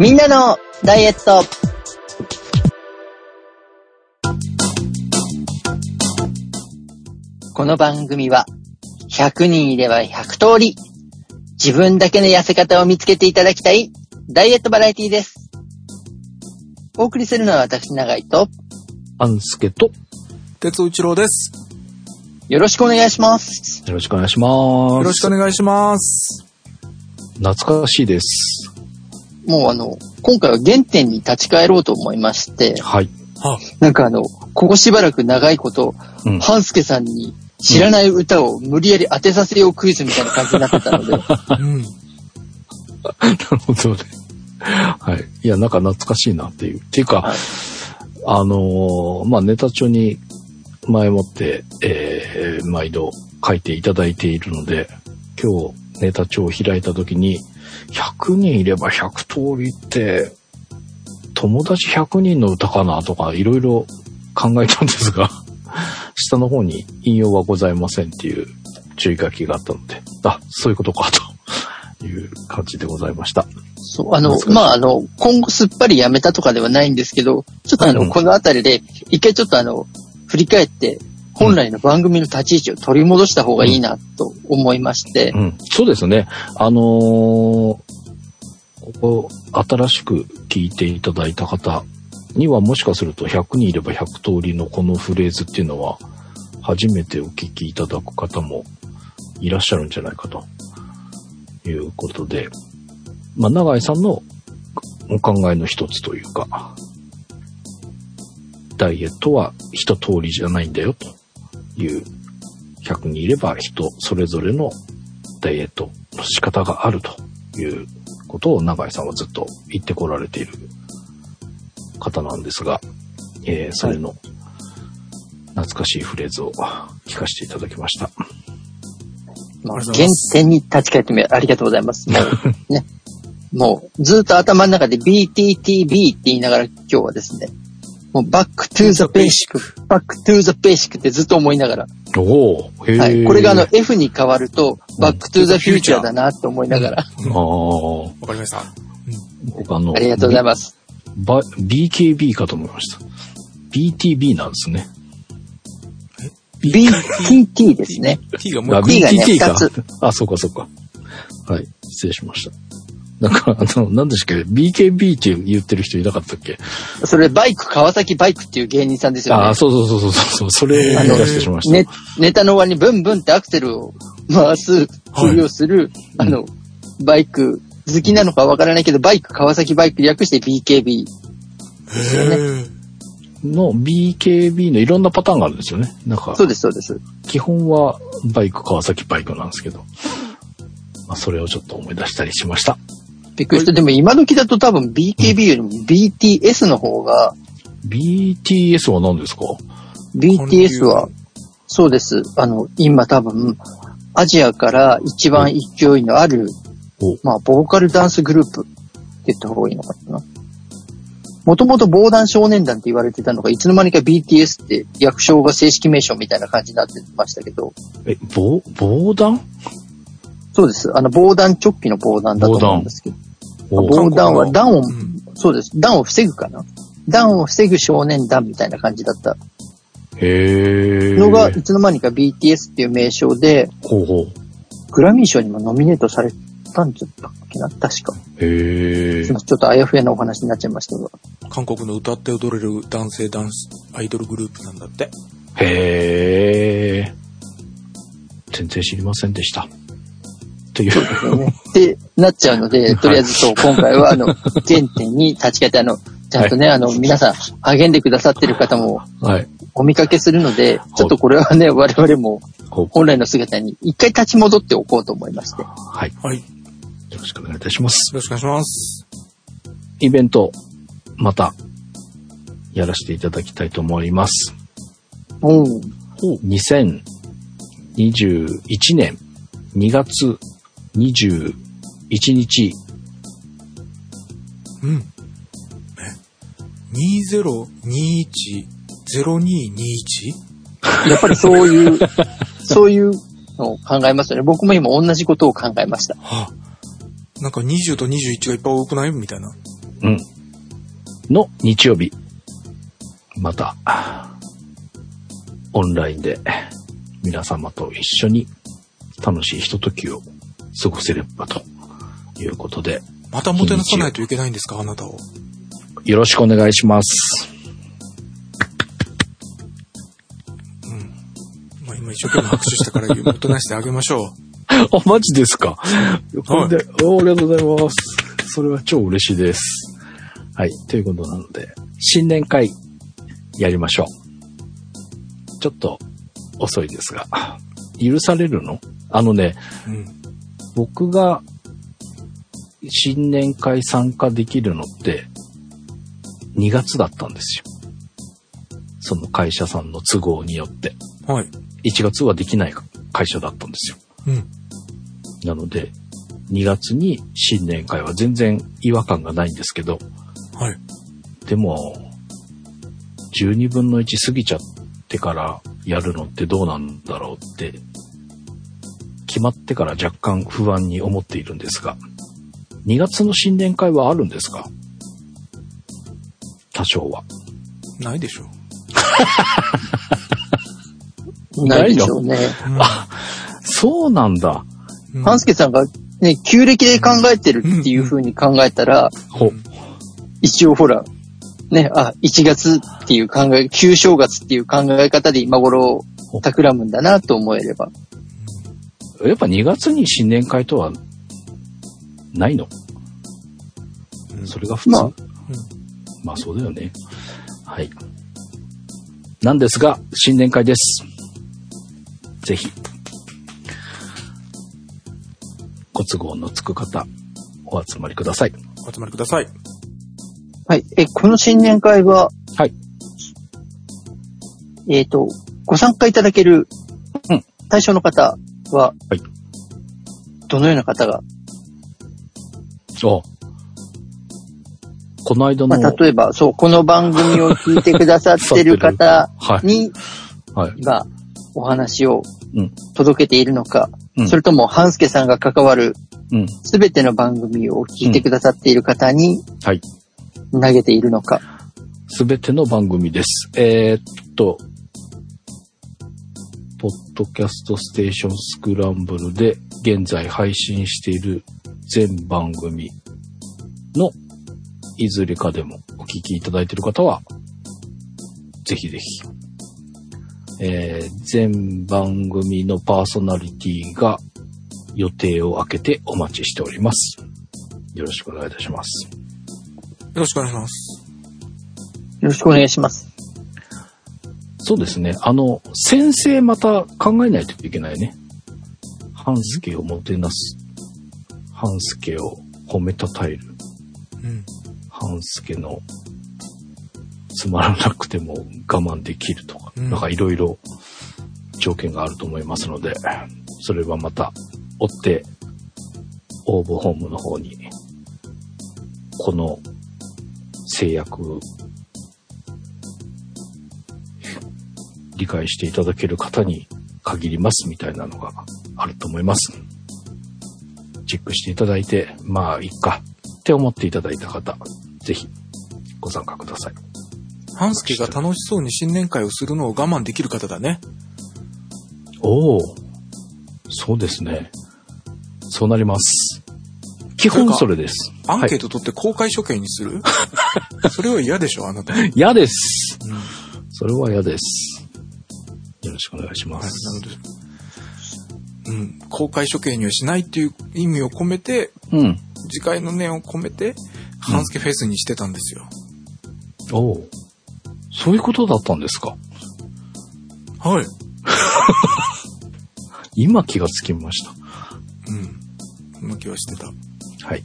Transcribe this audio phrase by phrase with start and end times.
[0.00, 1.44] みんなのダイエット
[7.52, 8.46] この番組は
[9.10, 10.74] 100人いれば100通り
[11.62, 13.92] 自分だけの痩せ方を見つけていただきたい
[14.30, 15.50] ダイエットバラエティです。
[16.96, 18.48] お送りするのは私、長井と
[19.18, 19.92] アンスケと、よ
[20.60, 21.52] 鉄尾一郎です。
[22.48, 23.82] よろしくお願いします。
[23.92, 24.94] ろしくお願いします。
[24.94, 26.46] よろしくお願いします。
[27.34, 28.69] 懐かしいです。
[29.50, 33.08] もうあの、今回は原点に立ち返ろうと思いまして、はい。
[33.36, 36.38] はなんかあの、ここしばらく長いこと、うん。
[36.40, 41.82] 半助さんに知らない歌を無理やり当てさせようクイズみたいな感じになってたので、うん。
[41.82, 41.88] な
[43.50, 44.00] るほどね。
[44.60, 45.24] はい。
[45.42, 46.78] いや、なんか懐かしいなっていう。
[46.78, 47.36] っていうか、はい
[48.26, 50.18] あのーまあ、ネタ帳に
[50.86, 53.10] 前もって、えー、毎度
[53.44, 54.88] 書いていただいているので、
[55.42, 57.40] 今日ネタ帳を開いた時に、
[57.90, 60.32] 100人いれば100通りって、
[61.34, 63.86] 友達100人の歌かなとかいろいろ
[64.34, 65.30] 考えたんですが、
[66.14, 68.46] 下の方に引用はございませんっていう
[68.96, 71.10] 注意書きがあったので、あ、そういうことか
[72.00, 73.46] という感じでございました。
[73.76, 79.86] そう、あのまあ、あの、今後すっぱりやめたとかではないんですけど、ちょっとあの、うんこのあたりで、一回ちょっとあの、
[80.26, 80.98] 振り返って、
[81.40, 86.28] 本来の番組の立ち位置を取り戻した方がいいなと思いまして、うん、そうですね。
[86.56, 87.76] あのー
[88.80, 90.14] ここ、新しく
[90.48, 91.84] 聞いていただいた方
[92.34, 95.98] にはもしかすると100人いれば100通りのこのフレーズっていうのは、
[96.62, 98.64] 初めてお聞きいただく方も
[99.40, 100.44] いらっしゃるんじゃないかと。
[101.66, 102.48] いうことで、
[103.36, 104.22] まあ、長井さんの
[105.10, 106.74] お考えの一つというか、
[108.76, 111.19] ダイエットは一通りじゃないんだよと。
[111.80, 112.04] いう
[112.82, 114.70] 100人いれば人それぞれの
[115.40, 117.16] ダイエットの仕方があると
[117.58, 117.86] いう
[118.28, 120.52] ことを永井さんはずっと言ってこられている
[121.98, 122.80] 方なんですが、
[123.44, 124.14] えーそれの
[125.48, 126.52] 懐かしいフレーズを
[127.06, 128.10] 聞かせていただきました。
[129.92, 132.08] 原点に立ち返ってみありがとうございます。
[132.08, 132.84] もう、ね。
[133.52, 137.48] もう、ずっと頭の中で BTTB って言いながら今日はですね、
[138.12, 143.24] もう Back to the Basic、Back to the Basic ってずっと思いながら、おおへえ、はい。
[143.24, 148.64] これがあの F に変わると、Back to the Future だなって思いながら、あーわかりました。
[149.56, 150.76] 僕あの、ありがとうございます。
[151.16, 152.98] ば BKB かと思いました。
[153.72, 154.86] BTB なんですね。
[156.62, 158.18] BTT ですね。
[158.38, 159.84] T がもうあ一個 B がね BTT か二つ。
[160.00, 160.68] あ、そうかそうか。
[161.46, 161.66] はい。
[161.82, 162.69] 失礼しました。
[163.20, 166.58] なんか、あの、なんでしたっけ ?BKB って言ってる人いなかったっけ？
[167.04, 169.42] それバイク、川崎バイクっていう芸人さんですよね。
[169.42, 170.50] ああ、そうそうそうそうそう。
[170.50, 171.74] それをあの出してしまいました。
[171.74, 171.86] ね、
[172.18, 173.94] ネタの終わりにブンブンってアクセルを
[174.32, 174.88] 回すふ
[175.34, 176.46] りをする、あの、
[177.02, 181.04] バイク好きなのかわからないけど、バイク、川崎バイク略して BKB。
[181.92, 182.80] へー
[183.44, 185.90] の BKB のいろんなパターンがあるんですよね。
[186.06, 187.00] なんかそ、うです、そうです。
[187.26, 187.98] 基本は
[188.32, 189.84] バイク、川崎バイクなんですけど。
[191.08, 192.78] まあ、それをちょっと思い出したりしました。
[193.40, 193.72] びっくりした。
[193.72, 197.34] でも今時だと多分 BKB よりも BTS の方が、
[197.88, 199.44] BTS は何ですか
[200.14, 201.08] ？BTS は、
[201.66, 202.22] そうです。
[202.36, 203.56] あの、今多分、
[204.12, 206.50] アジアから一番勢いのある、
[207.00, 207.16] お。
[207.22, 208.72] まあ、ボーカルダンスグループって
[209.28, 210.22] 言った方がいいのかな。
[211.46, 217.72] もともと防弾少年団って言われてたのが、いつの間にか BTS って略称が正式名称みたいな感じになってましたけど、
[218.04, 219.40] え、防、防弾？
[220.52, 220.94] そうです。
[220.94, 223.16] あの、防弾チョッキの防弾だと思うんですけど、
[223.70, 225.78] お防弾は、弾を、うんそうです。
[225.80, 226.64] 弾を防ぐかな。
[227.08, 229.36] 弾を防ぐ少年団みたいな感じだった
[230.16, 231.16] へえ。
[231.16, 234.26] のが、いつの間にか BTS っていう名称で、ほうほう。
[234.92, 236.30] グラミー賞にもノミネートされ
[236.74, 237.68] たんじゃったっけな？
[237.70, 238.14] 確か。
[238.38, 241.08] へちょっとあやふやなお話になっちゃいましたが。
[241.48, 245.10] 韓国の歌って踊れる男性ダンスアイドルグループなんだって。
[245.56, 247.14] へえ。
[248.52, 249.68] 全然知りませんでした。
[250.88, 251.48] という。
[251.48, 255.98] って なっちゃうので、とりあえずそう、今回はあの、原点に立ち返って、あの、
[256.30, 259.48] ちゃんとね、あの、皆さん励んでくださってる方もはい。
[259.74, 262.40] お見かけするので、ちょっとこれはね、我々も
[262.70, 265.62] 本来の姿に一回立ち戻っておこうと思いまして。
[265.62, 266.12] はい。
[266.22, 266.38] はい。
[266.38, 266.42] よ
[267.10, 268.14] よろしくお願いいたします。
[268.14, 269.06] ろしくお願いします。
[270.00, 270.52] イベント、
[271.16, 271.54] また、
[272.72, 274.54] やらせていただきたいと思います。
[275.42, 275.64] うん。
[276.46, 279.18] 2021年
[279.76, 280.38] 2月
[280.96, 281.54] 21
[282.32, 282.72] 日、
[284.82, 285.02] うん。
[285.98, 286.02] え
[289.14, 291.10] ?2021-0221?
[291.10, 291.98] やっぱりそういう、
[292.64, 293.12] そういう
[293.58, 294.42] のを考えますよね。
[294.42, 296.16] 僕も今同じことを考えました。
[296.16, 296.52] はあ、
[297.42, 299.12] なんか20と21がいっぱい多くない？
[299.12, 299.52] みたいな。
[300.02, 300.18] うん。
[301.30, 302.12] の日曜日。
[303.36, 303.74] また、
[305.72, 306.38] オンラインで
[307.22, 308.46] 皆様と一緒に
[309.24, 310.20] 楽しいひとときを
[310.82, 311.62] 過ごせればと
[312.38, 315.16] いうことで、またもてなさないといけないんですか、あなたを。
[316.04, 317.48] よろしくお願いします。
[320.84, 321.14] うん。
[321.86, 324.28] まあ今一生懸命拍手したから、もてなしてあげましょう。
[324.70, 325.76] あ、マジですか？
[326.46, 327.96] これで、おありがとうございます。
[328.52, 329.60] それは超嬉しいです。
[330.54, 330.70] はい。
[330.88, 332.70] ということなので、新年会
[333.58, 335.58] やりましょう。
[335.60, 335.98] ちょっと
[336.58, 337.26] 遅いですが、
[338.00, 338.80] 許されるの？
[339.10, 339.54] あのね、
[339.86, 340.19] うん。
[340.80, 341.42] 僕が
[342.88, 345.26] 新年会参加できるのって
[346.56, 347.64] 2月だったんですよ。
[349.00, 350.94] その会社さんの都合によって。
[351.26, 351.48] はい。
[351.90, 352.72] 1月はできない
[353.12, 353.98] 会社だったんですよ。
[354.26, 354.50] うん。
[355.44, 355.92] なので、
[356.50, 359.98] 2月に新年会は全然違和感がないんですけど、
[360.54, 360.78] はい。
[361.46, 362.10] でも、
[363.38, 364.60] 12分の1過ぎちゃっ
[365.08, 367.74] てからやるのってどうなんだろうって、
[369.30, 371.96] 決まってから若干不安に思っているんですが、
[372.84, 374.68] 2月の新年会はあるんですか？
[376.72, 377.22] 多少は。
[378.00, 378.46] ないでしょ
[381.64, 382.34] ないでしょうね。
[382.34, 382.38] う。
[383.62, 384.64] そうなんだ。
[385.14, 385.84] うん半助さんが
[386.20, 389.52] ね、旧暦で考えてるっていう風に考えたら、ほう。
[390.42, 391.04] 一応ほら、
[391.70, 396.04] ね、あ、1月っていう考え、旧正月っていう考え方で今頃
[396.42, 397.90] 企むんだなと思えれば。
[399.22, 400.92] やっぱ2月に新年会とは
[402.32, 402.68] ないの？
[404.38, 405.10] うんそれが普通、まあ
[406.24, 406.92] まあそうだよね。
[407.64, 407.90] はい。
[409.42, 411.04] なんですが、新年会です。
[412.42, 412.68] ぜひ、
[415.92, 417.06] ご都合のつく方、
[417.66, 418.52] お集まりください。
[418.86, 419.48] お集まりください。
[420.66, 420.84] はい。
[420.96, 422.72] え、この新年会は、はい。
[424.88, 425.28] えっ、と、
[425.64, 426.68] ご参加いただける、
[427.28, 428.36] うん対象の方
[428.76, 429.20] は、はい
[430.48, 431.20] どのような方が、あ
[435.24, 439.66] この間の、まあ、例えば、そう、この番組を聞いてくださってる方 はい。
[439.66, 439.92] に、
[440.54, 440.72] はい。
[440.76, 441.06] 今、
[441.54, 442.22] お話を
[442.52, 445.94] うん届けているのか、うんそれとも、半助さんが関わる
[446.32, 446.46] うん。
[446.64, 449.80] すべての番組を聞いてくださっている方にはい。
[450.52, 451.40] 投げているのか。
[452.08, 453.50] すべての番組です。
[453.54, 454.58] えーっと、
[457.20, 461.44] ドキャストステーションスクランブルで現在配信している
[461.86, 462.88] 全番組
[463.94, 464.10] の
[464.96, 467.20] いずれかでもお聞きいただいている方は、
[468.64, 469.20] ぜひぜひ。
[470.62, 474.18] えー全番組のパーソナリティが
[474.94, 477.18] 予定を空けてお待ちしております。
[477.94, 479.08] よろしくお願いいたします。
[479.10, 479.10] よ
[480.14, 481.02] ろしくお願いします。
[482.20, 483.09] よろしくお願いします。
[484.70, 485.14] そうですね。
[485.22, 488.14] あの、先生また考えないといけないね。
[489.12, 490.56] 半助をもてなす。
[491.52, 492.38] 半助を
[492.68, 493.40] 褒めたたえる。
[494.22, 494.44] うん。
[494.88, 495.80] 半助の
[497.30, 500.56] つまらなくても我慢できるとか、うんなんかいろいろ
[501.58, 502.94] 条件があると思いますので、
[503.62, 504.32] それはまた
[504.78, 505.24] 追って
[506.46, 507.56] 応募フォームの方に、
[509.18, 509.58] この
[510.68, 511.40] 制約
[515.20, 516.66] 理解していただける方に
[517.04, 518.32] 限りますみたいなのが
[518.76, 519.52] あると思います。
[521.06, 523.02] チェックしていただいて、まあいいか
[523.40, 524.56] って思っていただいた方、
[525.04, 525.28] ぜひ
[526.00, 526.74] ご参加ください。
[527.54, 530.80] 半助が楽しそうに新年会をするのを我慢できる方だね。
[532.22, 532.60] おお、
[533.68, 534.50] そうですね。
[535.50, 536.42] そうなります。
[537.18, 538.10] 基本それです。
[538.26, 540.00] アンケーはいト取って公開処刑にする、
[540.90, 541.92] それは嫌でしょ、あなた。
[541.92, 542.12] はい。
[542.14, 542.98] 嫌です。
[543.04, 543.50] うん
[543.80, 544.69] それは嫌です。
[545.82, 546.94] よろしくお願いしまなす。
[546.94, 547.08] ので、
[548.66, 552.18] うん、公開処刑にはしないっていう意味を込めて、うん。
[552.52, 553.74] 次回の念を込めて、
[554.20, 555.68] 半助フェスにしてたんですよ。
[556.72, 557.08] おお、
[557.92, 559.16] そういうことだったんですか？
[560.58, 560.86] はい。
[563.16, 564.32] 今気がつきました。
[565.08, 565.40] うん。
[565.98, 566.66] そんな気はしてた。
[566.70, 566.72] も
[567.22, 567.44] はい。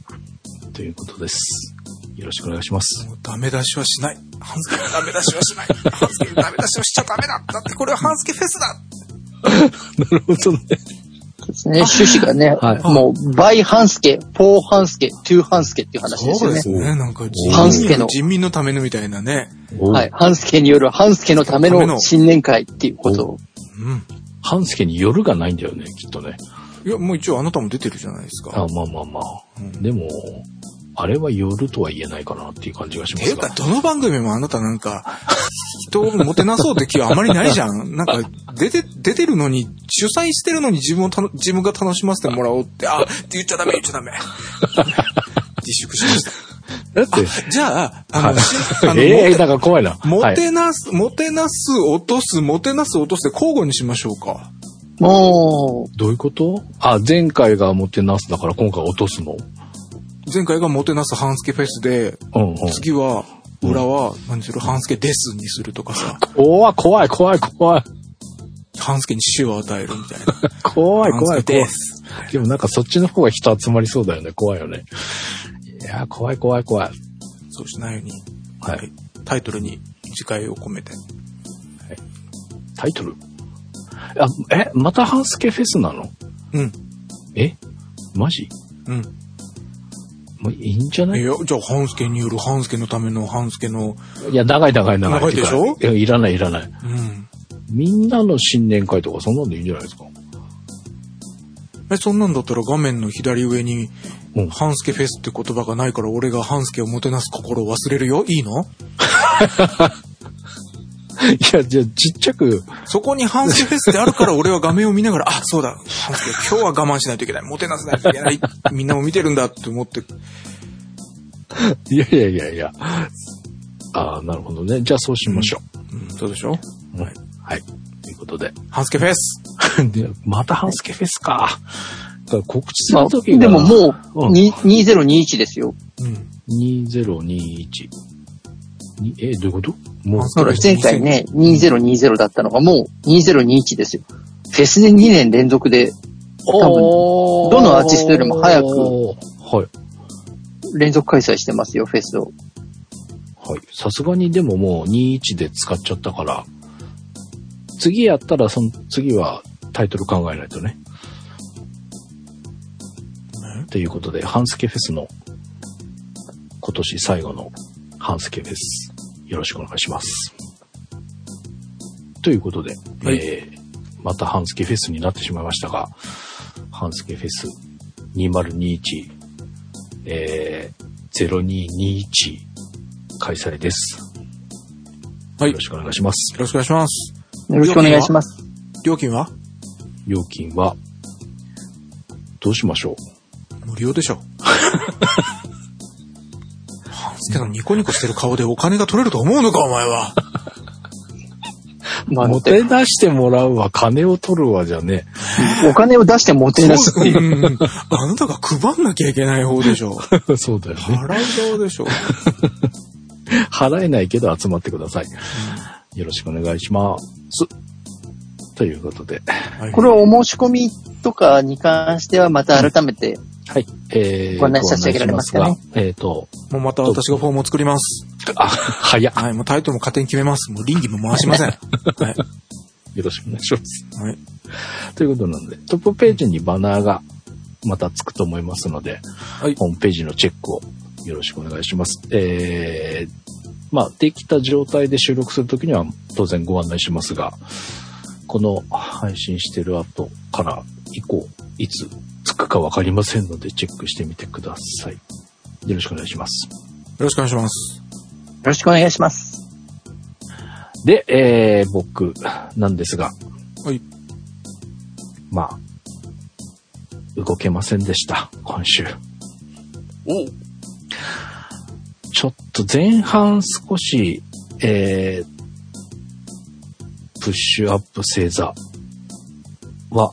[0.72, 1.75] ということです。
[2.16, 3.06] よろしくお願いします。
[3.06, 4.16] うダメ出しはしない。
[4.40, 5.66] 半助がダメ出しはしない。
[5.90, 7.44] 半助がダメ出しをしちゃダメだ。
[7.52, 8.80] だってこれは半助フェスだ。
[10.10, 10.58] なるほどね。
[11.38, 11.82] そうですね。
[11.82, 16.80] 趣旨がね、はいもう、 by 半助、for 半助、to 半助っていう話ですよね。
[16.80, 16.94] ね。
[16.94, 19.50] なんか人半助の人民のためのみたいなね。
[19.78, 20.10] おはい。
[20.10, 23.36] ハンスケによるハンスケのためのの新年会っていうことを。
[23.78, 24.02] うん。
[24.40, 26.36] 半助に夜がないんだよね、きっとね。
[26.86, 28.52] いや、もう一応あなたも出てるじゃないですか。
[28.54, 29.24] あまあまあまあ。
[29.58, 30.08] うんでも、
[30.98, 33.42] あれは夜とは言えないかなっていう感じがしますが。
[33.42, 35.18] ていうか、どの番組もあなたなんか、
[35.88, 37.94] 人をもてなそうって気はあまりないじゃん。
[37.94, 38.20] なんか、
[38.54, 44.12] 出て、出てるのに、主催してるのに自分をたの、自分が楽しませてもらおうって、あ、って言っちゃダメ、言っちゃダメ。
[45.58, 46.30] 自粛しました。
[46.94, 48.56] だって、じゃあ、あの、はいし
[48.88, 49.98] あの ええもてなんか怖いな。
[50.04, 54.50] もはいてなす、もてなす、落とす、もてなす、落とすで交互にしましょうか。
[54.98, 56.62] もどういうこと？
[56.80, 59.36] あ、前回がもてなすだから今回落とすの？
[60.32, 62.56] 前回がもてなす半助フェスで、うんうん。
[62.72, 63.24] 次は、
[63.62, 67.84] 裏は、何する半助ですにするとかさ、怖い怖い怖い怖い。
[68.78, 70.50] 半助に死を与えるみたいな。
[70.62, 71.66] 怖い怖い怖い半助で。
[71.66, 72.02] す。
[72.32, 74.32] でもなんかそっちの方が人集まりそうだよね。
[74.32, 74.84] 怖いよね。
[75.80, 76.90] いやー、怖い怖い怖い。
[77.50, 78.12] そうしないように、
[78.60, 78.92] はい。
[79.24, 79.80] タイトルに
[80.14, 80.92] 次回を込めて。
[82.76, 83.14] タイトル？
[84.20, 86.10] あ、え、またハンスケフェスなの？
[86.52, 86.72] うん。
[87.34, 87.56] え？
[88.14, 88.48] マジ？
[88.86, 89.02] うん。
[90.38, 91.20] もういいんじゃない？
[91.20, 93.96] いや、じゃあ、半助による半助のための半助の、
[94.32, 95.20] や、長い長い長い。
[95.20, 95.76] 長いでしょ？
[95.80, 96.62] いやいらないいらない。
[96.62, 97.28] うん。
[97.70, 100.04] みんなの新年会とかそんなんでいいんじゃないですか？
[101.90, 103.88] え、そんなんだったら画面の左上に、
[104.34, 104.48] うん。
[104.50, 108.24] 半助フェスって言葉がないから俺が半助をもてなす心を忘れるよ。
[108.28, 108.66] いいの？
[111.32, 117.42] いや、じゃあちっちゃく、そこに半助フェスってあるから俺は画面を見ながら、 あ、そうだ、半助、今日は我慢しないといけない。
[117.42, 118.40] もてなさないといけない。
[118.72, 120.00] みんなも見てるんだって思って。
[121.90, 122.72] いやいやいやいや。
[123.94, 124.82] ああ、なるほどね。
[124.82, 126.58] じゃあそうしましょうん、そうでしょ？
[126.96, 127.00] う。
[127.00, 127.14] はい。
[127.42, 127.62] はい。
[128.02, 128.52] ということで。
[128.70, 129.42] 半助フェス。
[129.90, 131.58] でまたハンスケフェスか。
[132.46, 135.74] 告知すまあ、るときが、でももうんう、に2021ですよ。
[136.00, 136.26] うん。
[136.48, 137.88] 2021。
[139.00, 139.74] にえ、どういうこと？
[140.04, 140.22] もう
[140.62, 144.02] 前回ね、2020だったのがもう2021ですよ。
[144.50, 145.92] フェスで2年連続で
[146.46, 150.78] 多分おどのアーティストよりも早くはい。
[150.78, 152.32] 連続開催してますよ、フェスを。
[153.44, 153.60] はい。
[153.72, 156.44] さすがにでももう21で使っちゃったから、
[157.78, 160.78] 次やったらその次はタイトル考えないとね。
[163.70, 165.08] ということで、ハンスケフェスの
[166.60, 167.52] 今年最後の
[167.98, 168.85] ハンスケフェス、
[169.26, 170.34] よろしくお願いします。
[172.22, 173.58] ということで、はいえー、
[174.02, 175.88] またハンスケフェスになってしまいましたが、
[176.70, 177.46] ハンスケフェス
[178.16, 178.80] 2021、
[180.06, 182.06] えー、0221
[183.20, 183.98] 開催です。
[185.38, 185.50] はい。
[185.50, 186.34] よよろしくお願いします。
[186.38, 187.14] ろしくお願いします。
[187.48, 188.42] よろしくお願いします。
[188.84, 189.28] 料金は？
[190.06, 190.76] 料金は、
[192.40, 192.96] どうしましょ
[193.64, 193.66] う？
[193.70, 194.20] 無料でしょ。
[197.32, 200.14] 半助のニコニコしてる顔でお金が取れると思うのか、お前は。
[202.08, 205.06] まあ、もてなしてもらうわ、金を取るわじゃね
[205.68, 207.18] お金を出してもてなすっていう。
[207.18, 209.98] うんうんあなたが配んなきゃいけない方でしょ。
[210.28, 210.36] え。
[210.36, 210.82] そうだよね。
[210.82, 211.86] 払い側でしょ。
[213.50, 215.06] 払えないけど集まってください。
[215.96, 217.46] よろしくお願いします。
[218.54, 219.22] ということで、
[219.58, 220.70] はいこれをお申し込み
[221.02, 223.18] とかに関してはまた改めて、
[223.48, 223.66] はい。
[223.90, 228.06] えー、ご案内させてあげられますかねえっ、と、もうまた私がフォームを作ります。
[228.34, 229.12] あ、早っ。
[229.14, 230.50] はい、もうタイトルも勝手に決めます。
[230.50, 231.48] もう倫理も回しません。
[231.48, 232.16] はい。
[232.96, 233.86] よろしくお願いします。
[234.00, 234.18] はい。
[234.94, 237.02] ということなので、トップページにバナーが
[237.64, 240.60] またつくと思いますので、はいホームページのチェックを
[241.04, 242.02] よろしくお願いします。
[242.10, 243.12] えー、
[243.70, 245.84] まあ、できた状態で収録するときには
[246.16, 247.32] 当然ご案内しますが、
[248.26, 250.62] この配信してる後から
[250.92, 251.88] 以降、いつ
[252.26, 254.94] つくかわかりませんので、チェックしてみてください。
[255.66, 256.48] よろしくお願いします。
[256.48, 257.78] よろしくお願いします。
[257.78, 257.82] よ
[258.42, 259.46] ろしくお願いします。
[260.84, 262.14] で、えー、僕
[262.56, 263.12] なんですが、
[263.64, 263.80] はい。
[265.30, 265.58] まあ、
[267.16, 268.84] 動けませんでした、今週。
[270.04, 270.26] お
[272.12, 274.22] ちょっと前半少し、
[274.60, 278.52] えー、プッシュアップ星座
[279.90, 280.12] は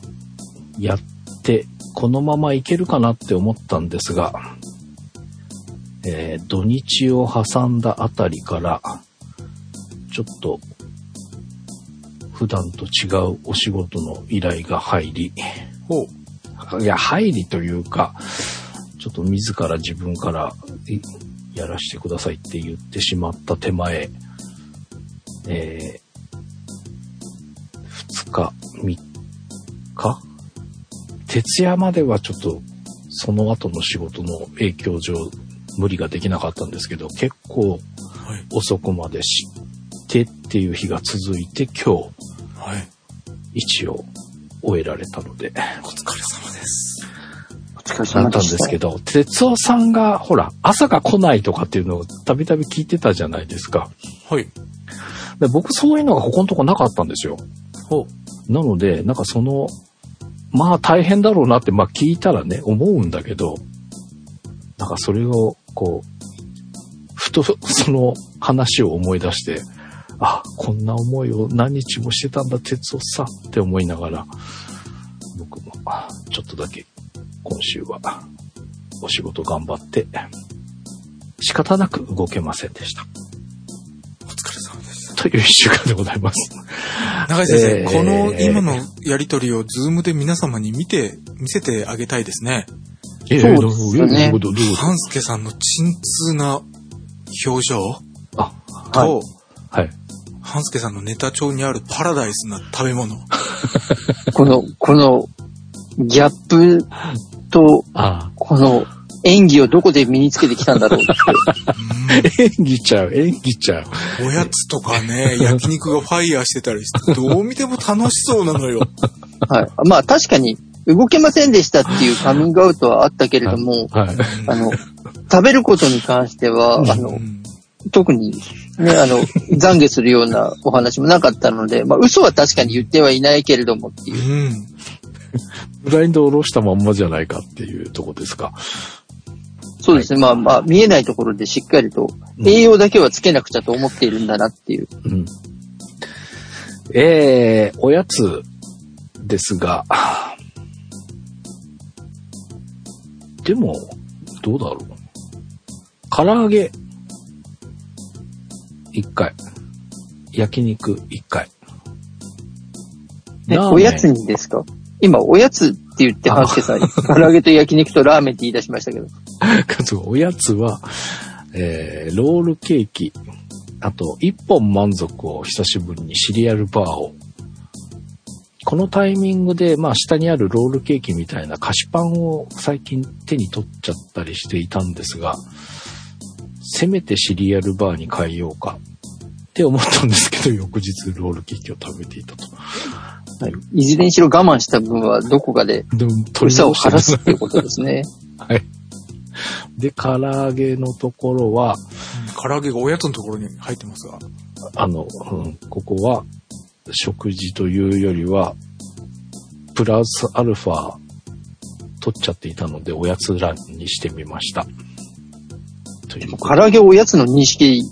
[0.78, 1.00] やっ
[1.42, 4.32] て、このままいけるかなって思ったんですが、
[6.06, 8.82] えー土日を挟んだあたりから、
[10.12, 10.60] ちょっと、
[12.32, 15.32] 普段と違うお仕事の依頼が入り。
[16.80, 18.14] いや、入りというか、
[18.98, 20.52] ちょっと自ら自分から
[20.88, 21.00] い
[21.58, 24.10] やらしてくださいって言ってしまった手前、
[25.48, 26.04] えー、
[28.26, 28.98] 2日、3
[29.94, 30.33] 日
[31.34, 32.62] 徹夜まではちょっと、
[33.10, 35.14] その後の仕事の影響上、
[35.78, 37.76] 無理ができなかったんですけど、結構は
[38.36, 38.46] い。
[38.52, 39.48] 遅くまでし
[40.06, 41.90] てっていう日が続いて、今日、
[42.56, 42.88] はい。
[43.54, 44.04] 一応
[44.62, 47.08] 終えられたので、お疲れ様です。
[47.78, 48.56] お疲疲れなったん様でした。
[48.56, 53.90] ですけど、哲夫さんが、ほら、朝が来ないとかっていうのをたびたび聞いてたじゃないですか。
[54.30, 54.44] はい。
[55.40, 57.36] で僕そういうのがここのとこなかったんですよ。
[57.88, 58.06] ほ
[58.48, 59.66] なので、なんかその、
[60.54, 63.56] まあ大変だろうなって、まあ聞いたらね、思うんだけど、
[64.78, 66.06] なんかそれを、こう、
[67.14, 69.60] ふと その話を思い出して、
[70.20, 74.26] あ、こんな思いを何日もしてたんだ、哲夫さんって思いながら、
[75.38, 75.72] 僕も、
[76.30, 76.86] ちょっとだけ
[77.42, 78.00] 今週は
[79.02, 80.06] お仕事頑張って、
[81.40, 83.04] 仕方なく動けませんでした。
[85.16, 86.50] という一週間でございます。
[87.28, 92.66] 長井先生、えーこの今のやりとりをズームで皆様に見て、見せてあげたいですね。
[93.30, 94.82] えそうですよねどういうことどういうこと？
[94.86, 96.60] 半助さんの鎮痛な
[97.46, 97.78] 表情？
[98.36, 98.52] あ、
[98.92, 99.22] と、
[99.70, 99.90] はい。
[100.42, 103.16] 半助さんのネタ帳にあるパラダイスな食べ物？
[104.34, 105.26] この、この、
[105.98, 106.86] ギャップ
[107.50, 108.84] と、あこの
[109.24, 111.12] 演技をどこで身につけてきたんだろうって。
[111.12, 111.94] うん
[112.38, 113.84] 演技ちゃう、演技ちゃう。
[114.26, 118.86] おやつとかね、 焼肉がファイヤーしてたりして、どう見ても楽しそうなのよ。
[119.48, 119.88] はい。
[119.88, 124.16] まあ確かに、動けませんでしたっていうカミングアウトはあったけれども、はい。
[124.46, 124.70] あの、
[125.30, 127.42] 食べることに関しては、あのう、ん
[127.90, 128.32] 特に、
[128.78, 134.32] ね、あの、懺悔するようなお話もなかったので、まあ嘘は確かに言ってはいないけれどもっていう。
[134.32, 134.66] うん。
[135.82, 138.52] ブラインドを下ろしたまんまじゃないかっていうとこですか。
[139.84, 140.18] そうですね。
[140.18, 142.08] まあまあ、見えないところでしっかりと、
[142.42, 144.88] 栄養だけはつけなくちゃと思っているんだなっていう。
[145.04, 145.26] うん。
[146.94, 148.42] えー、おやつ
[149.20, 149.84] ですが、
[153.42, 153.74] でも、
[154.40, 154.86] どうだろう。
[156.08, 156.72] 唐揚げ、
[158.92, 159.34] 一回。
[160.32, 161.48] 焼肉、一回。
[163.46, 164.64] ね、ラーメンおやつにですか？
[165.02, 169.08] 今、おやつって言って、あ半助さん、唐揚げと焼肉とラーメンって言い出しましたけど。
[169.66, 170.80] かつ、おやつは、
[171.52, 173.12] えー、ロールケーキ、
[173.80, 177.14] あと、一本満足を久しぶりにシリアルバーを。
[178.64, 185.36] このタイミングで、まあ、下にあるロールケーキみたいな菓子パンを最近手に取っちゃったりしていたんですが、
[186.62, 192.44] せめてシリアルバーに変えようかって思ったんですけど、翌日ロールケーキを食べていたと。
[193.44, 193.52] はい。
[193.74, 198.04] いずれにしろ我慢した分はどこかで、でも、苦さを晴らすしっていうことですね。
[198.38, 198.64] はい。
[199.78, 201.76] で、唐揚げのところは、
[202.42, 204.18] 唐揚げがおやつのところに入ってますが。
[204.76, 206.24] あの、うん、ここは
[206.92, 208.54] 食事というよりは、
[209.74, 210.94] プラスアルファ
[212.00, 214.66] 取っちゃっていたので、おやつ欄にしてみました。
[216.08, 217.82] という唐揚げをおやつの認識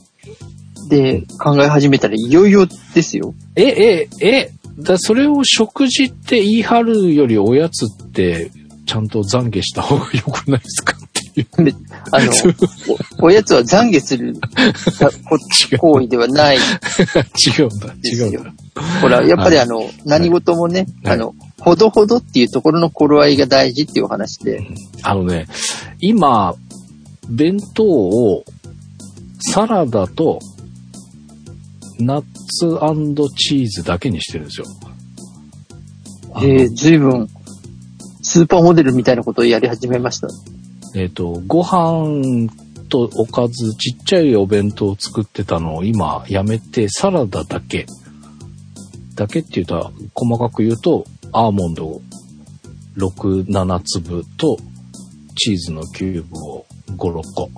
[0.89, 3.35] で考え始めたらいよいよですよ。
[3.57, 8.51] え、え、え、だそれを食事って言い張るよりおやつって
[8.87, 10.97] ちゃんと懺悔した方が良くないですか？
[11.35, 11.47] で
[12.11, 12.33] あの、
[13.21, 14.35] おおやつは懺悔する
[15.79, 18.53] 行為ではない違うんだ、違うんだ。。
[19.01, 24.67] ほら、やっぱりあの、何事もね、はいあの、ほどほどっていうところの頃合いが大事っていうお話で、
[25.03, 25.47] あのね、
[26.01, 26.55] 今、
[27.29, 28.45] 弁当を
[29.41, 30.41] サラダと
[31.99, 34.67] ナッツチーズだけにしてるんですよ。
[36.35, 37.29] あのえー、随分、
[38.23, 40.29] スーパーモデルみたいなことをやり始めました。
[40.95, 42.49] えっ、と、ご飯
[42.89, 47.87] とおかず、ちっちゃいお弁当を作ってたのを今やめて、サラダだけ。
[49.15, 52.01] だけって言うと、細かく言うと、アーモンド
[52.97, 54.59] 6、7粒と、
[55.35, 57.51] チーズのキューブを5、6個。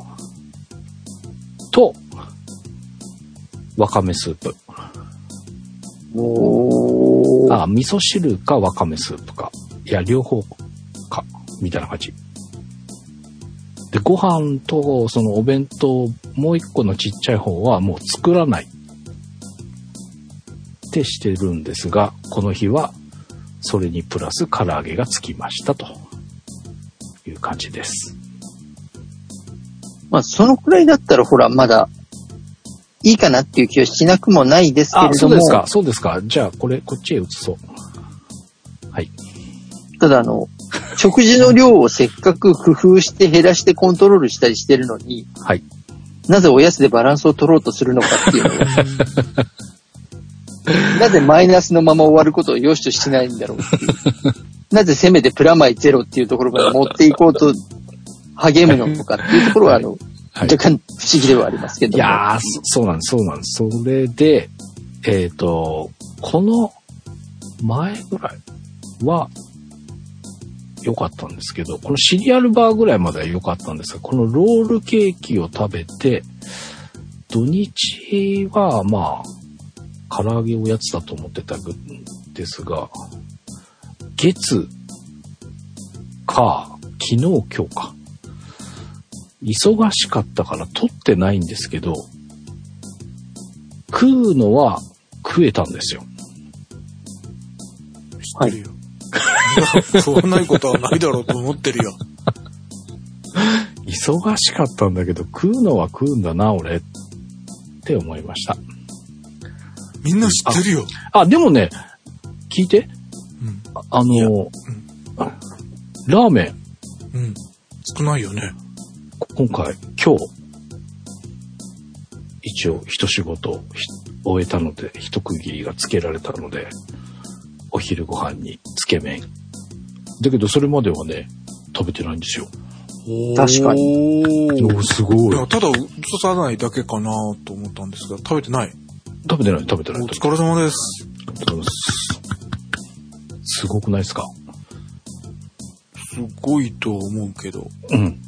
[1.73, 1.93] と、
[3.77, 4.55] わかめスープ。
[6.15, 7.53] おー。
[7.53, 9.51] あ、味噌汁かわかめスープか。
[9.85, 10.41] いや、両方
[11.11, 11.25] か。
[11.61, 12.15] みたいな感じ。
[14.05, 18.65] で、ご飯と、そのお弁当、もう一個のちっちゃい方はもう作らない。
[18.65, 18.67] っ
[20.93, 22.93] てしてるんですが、この日は、
[23.61, 25.87] それにプラス唐揚げがつきましたと
[27.27, 28.17] いう感じです。
[30.11, 31.89] まあ、そのくらいだったら、ほら、まだ、
[33.03, 36.21] いいかなっていう気はしなくもないですけれあ、ども、そうですか、そうですか。
[36.25, 37.57] じゃあ、これ、こっちへ移そう。
[38.91, 39.11] はい。
[39.99, 40.49] ただあの、
[40.97, 45.63] 食事の量をせっかく工夫して減らしてコントロールしたりしてるのに、はい。
[46.29, 48.55] なぜおやつでバランスを取ろうとするのかっていうのを、
[51.01, 53.93] なぜマイナスのまま終わることを良しとしないんだろうっていう。
[54.75, 57.53] なぜせめてプラマイゼロっていうところまで持っていこうと
[58.37, 59.99] 励むのかっていうところは、あの、はい
[60.37, 61.97] 若干不思議ではありますけども。
[61.97, 63.53] いやー、そそうなんです、そうなんです。
[63.57, 64.51] それで、
[65.05, 66.73] えっ、と、この
[67.63, 69.31] 前ぐらいは、
[70.85, 76.23] 良かったんですけど、このシリアルバーぐらいまでは良かったんですが、このロールケーキを食べて、
[77.29, 79.23] 土日はま
[80.09, 81.61] あ、唐揚げおやつだと思ってたん
[82.33, 82.91] ですが、
[84.17, 84.69] 月、
[86.27, 86.69] か、
[87.01, 87.95] 昨日今日か。
[89.43, 91.95] 忙しかったから取ってないんですけど、
[93.91, 94.81] 食うのは
[95.27, 96.03] 食えたんですよ。
[98.41, 98.74] 知ってるよ。
[100.03, 101.93] 食わないことはないだろうと思ってるよ。
[103.87, 106.77] 忙しかったんだけど、食うのは食うんだな、俺。
[106.77, 106.83] っ
[107.85, 108.57] て思いました。
[110.03, 110.87] みんな知ってるよ。
[111.13, 111.71] あ、でもね、
[112.49, 112.89] 聞いて。
[113.43, 113.63] うん。
[113.91, 114.51] あいやの、
[116.07, 116.55] ラーメン、
[117.15, 117.35] うん。
[117.97, 118.53] 少ないよね。
[119.37, 120.27] 今回、今日、
[122.43, 123.87] 一応一仕事ひ
[124.25, 126.69] 終えたので、一区切りがつけられたので、
[127.71, 129.23] お昼ご飯につけ麺。
[130.21, 131.29] だけどそれまではね、
[131.77, 132.47] 食べてないんですよ。
[133.37, 134.63] 確かに。
[134.63, 135.73] おすごいや、ただ、映
[136.23, 137.11] さないだけかな
[137.45, 138.73] と思ったんですが、食べてない？
[139.29, 140.03] 食べてない、食べてない。
[140.03, 140.77] お疲れ様です。
[143.43, 144.25] すごくないですか？
[146.15, 147.69] すごいと思うけど。
[147.91, 147.99] うん。
[147.99, 148.21] うん。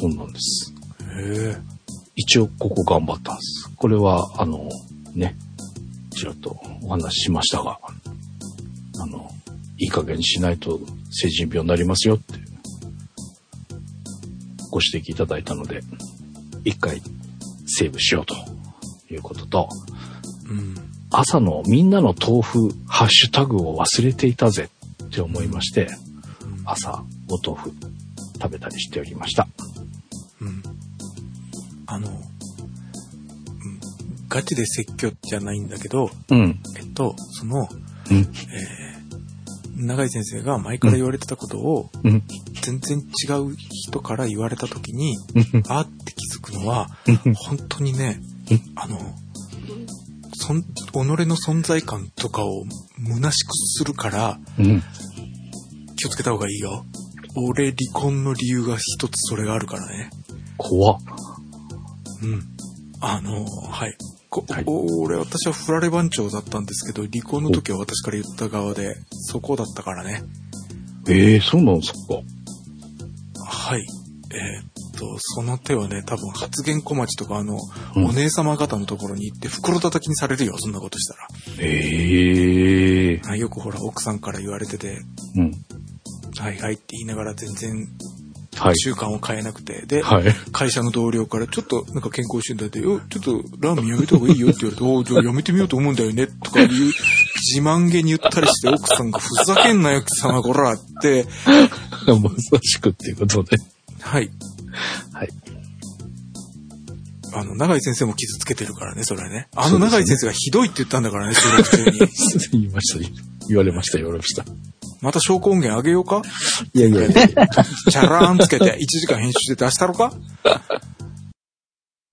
[0.00, 0.72] そうなんです。
[1.18, 1.56] へえ。
[2.16, 3.70] 一応ここ頑張ったんです。
[3.76, 4.68] これは、あの、
[5.14, 5.36] ね、
[6.10, 7.78] ちらっとお話ししましたが、
[9.00, 9.30] あの、
[9.78, 12.34] いい加減にしないと成人病になりますよって、
[14.70, 15.80] ご指摘いただいたので、
[16.64, 17.00] 一回
[17.66, 18.34] セーブしようと
[19.12, 19.68] いうことと、
[20.48, 20.74] うん。
[21.10, 24.68] 朝のみんなの豆腐ハッシュタグを忘れていたぜ
[25.04, 25.88] って思いまして、
[26.64, 27.72] 朝お豆腐
[28.40, 29.48] 食べたりしておりました。
[30.40, 30.62] うん。
[31.86, 32.18] あの、うん、
[34.28, 36.60] ガチで説教じゃないんだけど、うん。
[36.76, 37.68] えっと、その、
[38.10, 38.16] うん。
[38.16, 38.87] えー、
[39.78, 42.22] 長井先生が前から言われてたことを、うん。
[42.62, 45.16] 全然違う人から言われた時に、
[45.68, 46.88] あーって気づくのは、
[47.36, 48.98] 本当にねうん、あの、
[50.34, 52.64] そん、己の存在感とかを
[52.98, 54.82] 虚しくするから、うん。
[55.96, 56.84] 気をつけた方がいいよ。
[57.36, 60.10] 俺離婚の理由が一つそれがあるからね。
[60.56, 60.98] 怖っ。
[62.22, 62.42] うん。
[63.00, 63.96] あの、はい。
[64.42, 70.22] こはいお俺、私は振られ番長だったんですけど、離婚の時は私から言った側で、そこだったからね。
[71.08, 72.14] ええそうなんですか？
[73.44, 73.86] はい。
[74.30, 77.58] えーっと、その手はね、多分発言小町とかあの、
[77.96, 81.28] うんお姉様方のところに行って袋叩きにされるよ、そんなことしたら。
[81.60, 84.98] ええあよくほら、奥さんから言われてて、
[85.36, 85.52] うん。
[86.36, 87.88] はいはいって言いながら全然
[88.58, 88.76] はい。
[88.76, 90.24] 習慣を変えなくて、で、はい。
[90.52, 96.94] 会社の同僚からちょっとなんか健康診断で、よ、ちょっとラーメンやめた方がいいよって言われて、 おじゃあやめてみようと思うんだよね、とかいう自
[97.60, 101.26] 慢げに言ったりして、奥さんがふざけんなよ、貴様こらって、
[102.06, 103.56] まさしくっていうことで。
[104.00, 104.30] はい。
[105.12, 105.28] はい。
[107.34, 109.48] あの、長井先生も傷つけてるからね、それはね。
[109.54, 111.98] あの長井先生がひどいって言ったんだからね、収録中に。
[112.52, 113.10] 言いました。
[113.48, 114.44] 言われました、言われました。
[115.00, 116.22] また証拠音源あげようか？
[116.74, 117.08] いやいやいや。
[117.90, 120.12] チャラーンつけて、1時間編集して出したろか？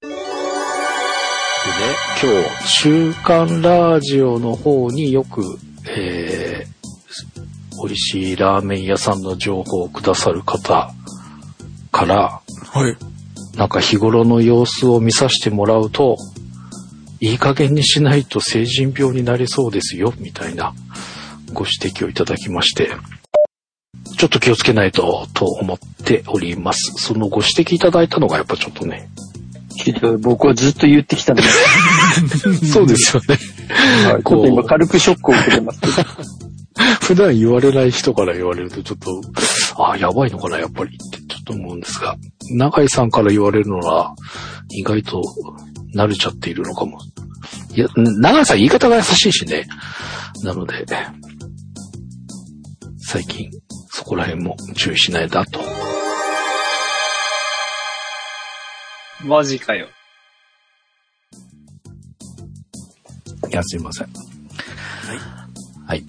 [0.01, 0.13] でね、
[2.21, 10.91] 今日、週刊ラジオの方によく、えー、美味しいラーメン屋さんの情報をくださる方
[11.91, 12.95] から、はい。
[13.57, 16.17] なんか日頃の様子を見させてもらうと、
[17.21, 20.73] いい加減にしないと成人病になりそうですよ、みたいな
[21.53, 22.91] ご指摘をいただきまして、
[24.17, 26.93] ちょっと気をつけないと、と思っております。
[26.97, 29.09] そのご指摘いただいたのがやっぱちょっとね、
[30.21, 31.43] 僕はずっと言ってきたんで、
[32.71, 33.37] そうですよね。
[34.05, 35.79] はいちょっと今軽くショックを受けてます。
[37.01, 39.21] 普段言われない人から言われるとちょっと、
[39.81, 42.15] ああ、やばいのかな、やっぱりってちょっと思うんですが、
[42.51, 44.13] 永井さんから言われるのは、
[44.71, 45.21] 意外と
[45.95, 46.99] 慣れちゃっているのかも。
[47.75, 49.67] いや、永井さん言い方が優しいしね。
[50.43, 50.85] なので、
[53.07, 53.51] 最近、
[53.91, 55.59] そこら辺も注意しないだと。
[59.23, 59.87] マジかよ。
[63.49, 64.07] いや、すいません。
[64.07, 64.13] は
[65.13, 65.19] い。
[65.87, 66.03] はい。